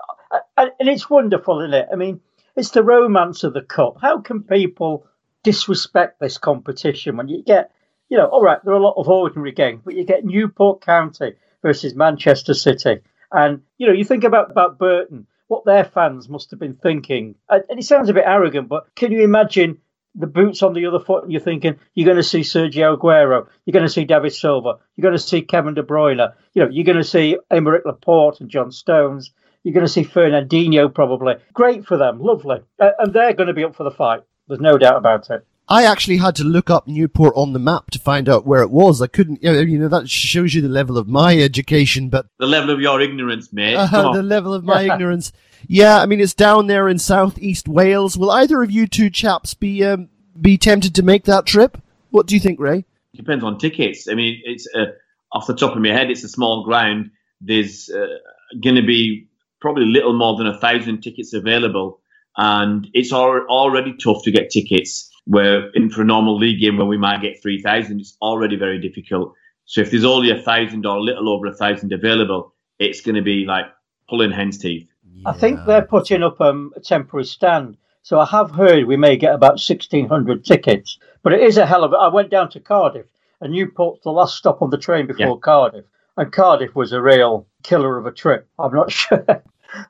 [0.57, 1.89] and it's wonderful, isn't it?
[1.93, 2.21] I mean,
[2.57, 3.99] it's the romance of the cup.
[4.01, 5.07] How can people
[5.43, 7.73] disrespect this competition when you get,
[8.09, 10.81] you know, all right, there are a lot of ordinary games, but you get Newport
[10.81, 13.01] County versus Manchester City.
[13.33, 17.34] And, you know, you think about, about Burton, what their fans must have been thinking.
[17.48, 19.78] And it sounds a bit arrogant, but can you imagine
[20.14, 23.48] the boots on the other foot and you're thinking you're going to see Sergio Aguero,
[23.64, 26.68] you're going to see David Silva, you're going to see Kevin De Bruyne, you know,
[26.70, 29.32] you're going to see Aymeric Laporte and John Stones,
[29.64, 31.34] you're going to see Fernandinho probably.
[31.53, 32.59] Great for them, lovely.
[32.78, 34.20] Uh, and they're going to be up for the fight.
[34.46, 35.44] There's no doubt about it.
[35.71, 38.71] I actually had to look up Newport on the map to find out where it
[38.71, 39.01] was.
[39.01, 42.71] I couldn't, you know, that shows you the level of my education, but the level
[42.71, 43.77] of your ignorance, mate.
[43.77, 45.33] Uh, the level of my ignorance.
[45.68, 48.18] Yeah, I mean, it's down there in southeast Wales.
[48.18, 50.09] Will either of you two chaps be um,
[50.41, 51.81] be tempted to make that trip?
[52.11, 52.85] What do you think, Ray?
[53.14, 54.09] Depends on tickets.
[54.09, 54.87] I mean, it's uh,
[55.33, 57.12] off the top of my head, it's a small ground.
[57.41, 58.18] There's uh,
[58.61, 59.29] going to be
[59.61, 62.01] probably little more than a thousand tickets available
[62.37, 65.10] and it's already tough to get tickets.
[65.27, 68.57] Where in for a normal league game where we might get three thousand, it's already
[68.57, 69.35] very difficult.
[69.66, 73.14] So if there's only a thousand or a little over a thousand available, it's going
[73.14, 73.66] to be like
[74.09, 74.89] pulling hen's teeth.
[75.12, 75.29] Yeah.
[75.29, 77.77] I think they're putting up um, a temporary stand.
[78.03, 81.85] So I have heard we may get about 1,600 tickets, but it is a hell
[81.85, 81.97] of it.
[81.97, 83.07] I went down to Cardiff,
[83.41, 85.41] and Newport's the last stop on the train before yeah.
[85.43, 85.85] Cardiff,
[86.16, 88.49] and Cardiff was a real killer of a trip.
[88.59, 89.43] I'm not sure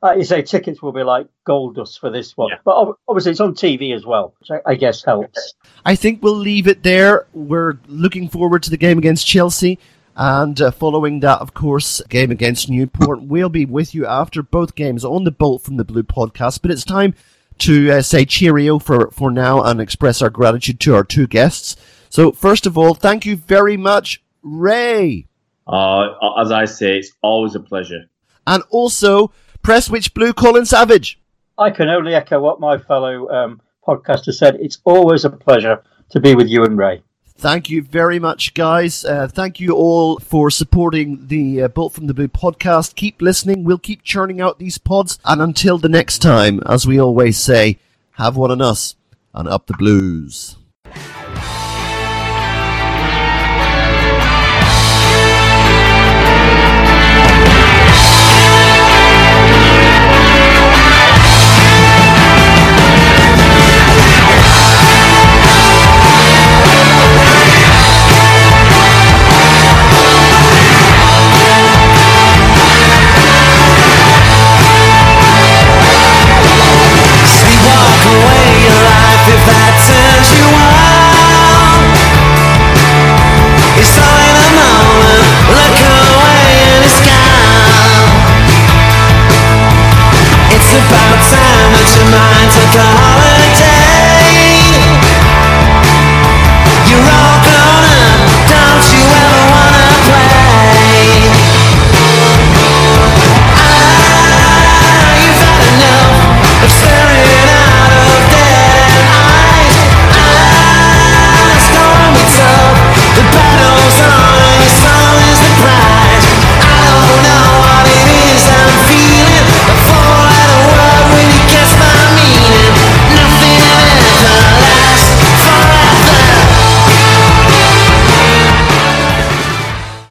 [0.03, 2.59] uh, you say tickets will be like gold dust for this one, yeah.
[2.64, 5.55] but obviously it's on TV as well, which I, I guess helps.
[5.85, 7.26] I think we'll leave it there.
[7.33, 9.78] We're looking forward to the game against Chelsea.
[10.16, 14.74] And uh, following that, of course, game against Newport, we'll be with you after both
[14.74, 16.61] games on the Bolt from the Blue podcast.
[16.61, 17.14] But it's time
[17.61, 21.76] to uh, say cheerio for, for now and express our gratitude to our two guests.
[22.09, 25.26] So, first of all, thank you very much, Ray.
[25.66, 26.09] Uh,
[26.39, 28.07] as I say, it's always a pleasure.
[28.47, 31.20] And also, Prestwich Blue Colin Savage.
[31.58, 34.56] I can only echo what my fellow um, podcaster said.
[34.61, 37.02] It's always a pleasure to be with you and Ray.
[37.36, 39.02] Thank you very much, guys.
[39.02, 42.94] Uh, thank you all for supporting the uh, Bolt from the Blue podcast.
[42.96, 43.64] Keep listening.
[43.64, 45.18] We'll keep churning out these pods.
[45.24, 47.78] And until the next time, as we always say,
[48.12, 48.94] have one on us
[49.32, 50.56] and up the blues.
[92.09, 93.30] take a holiday.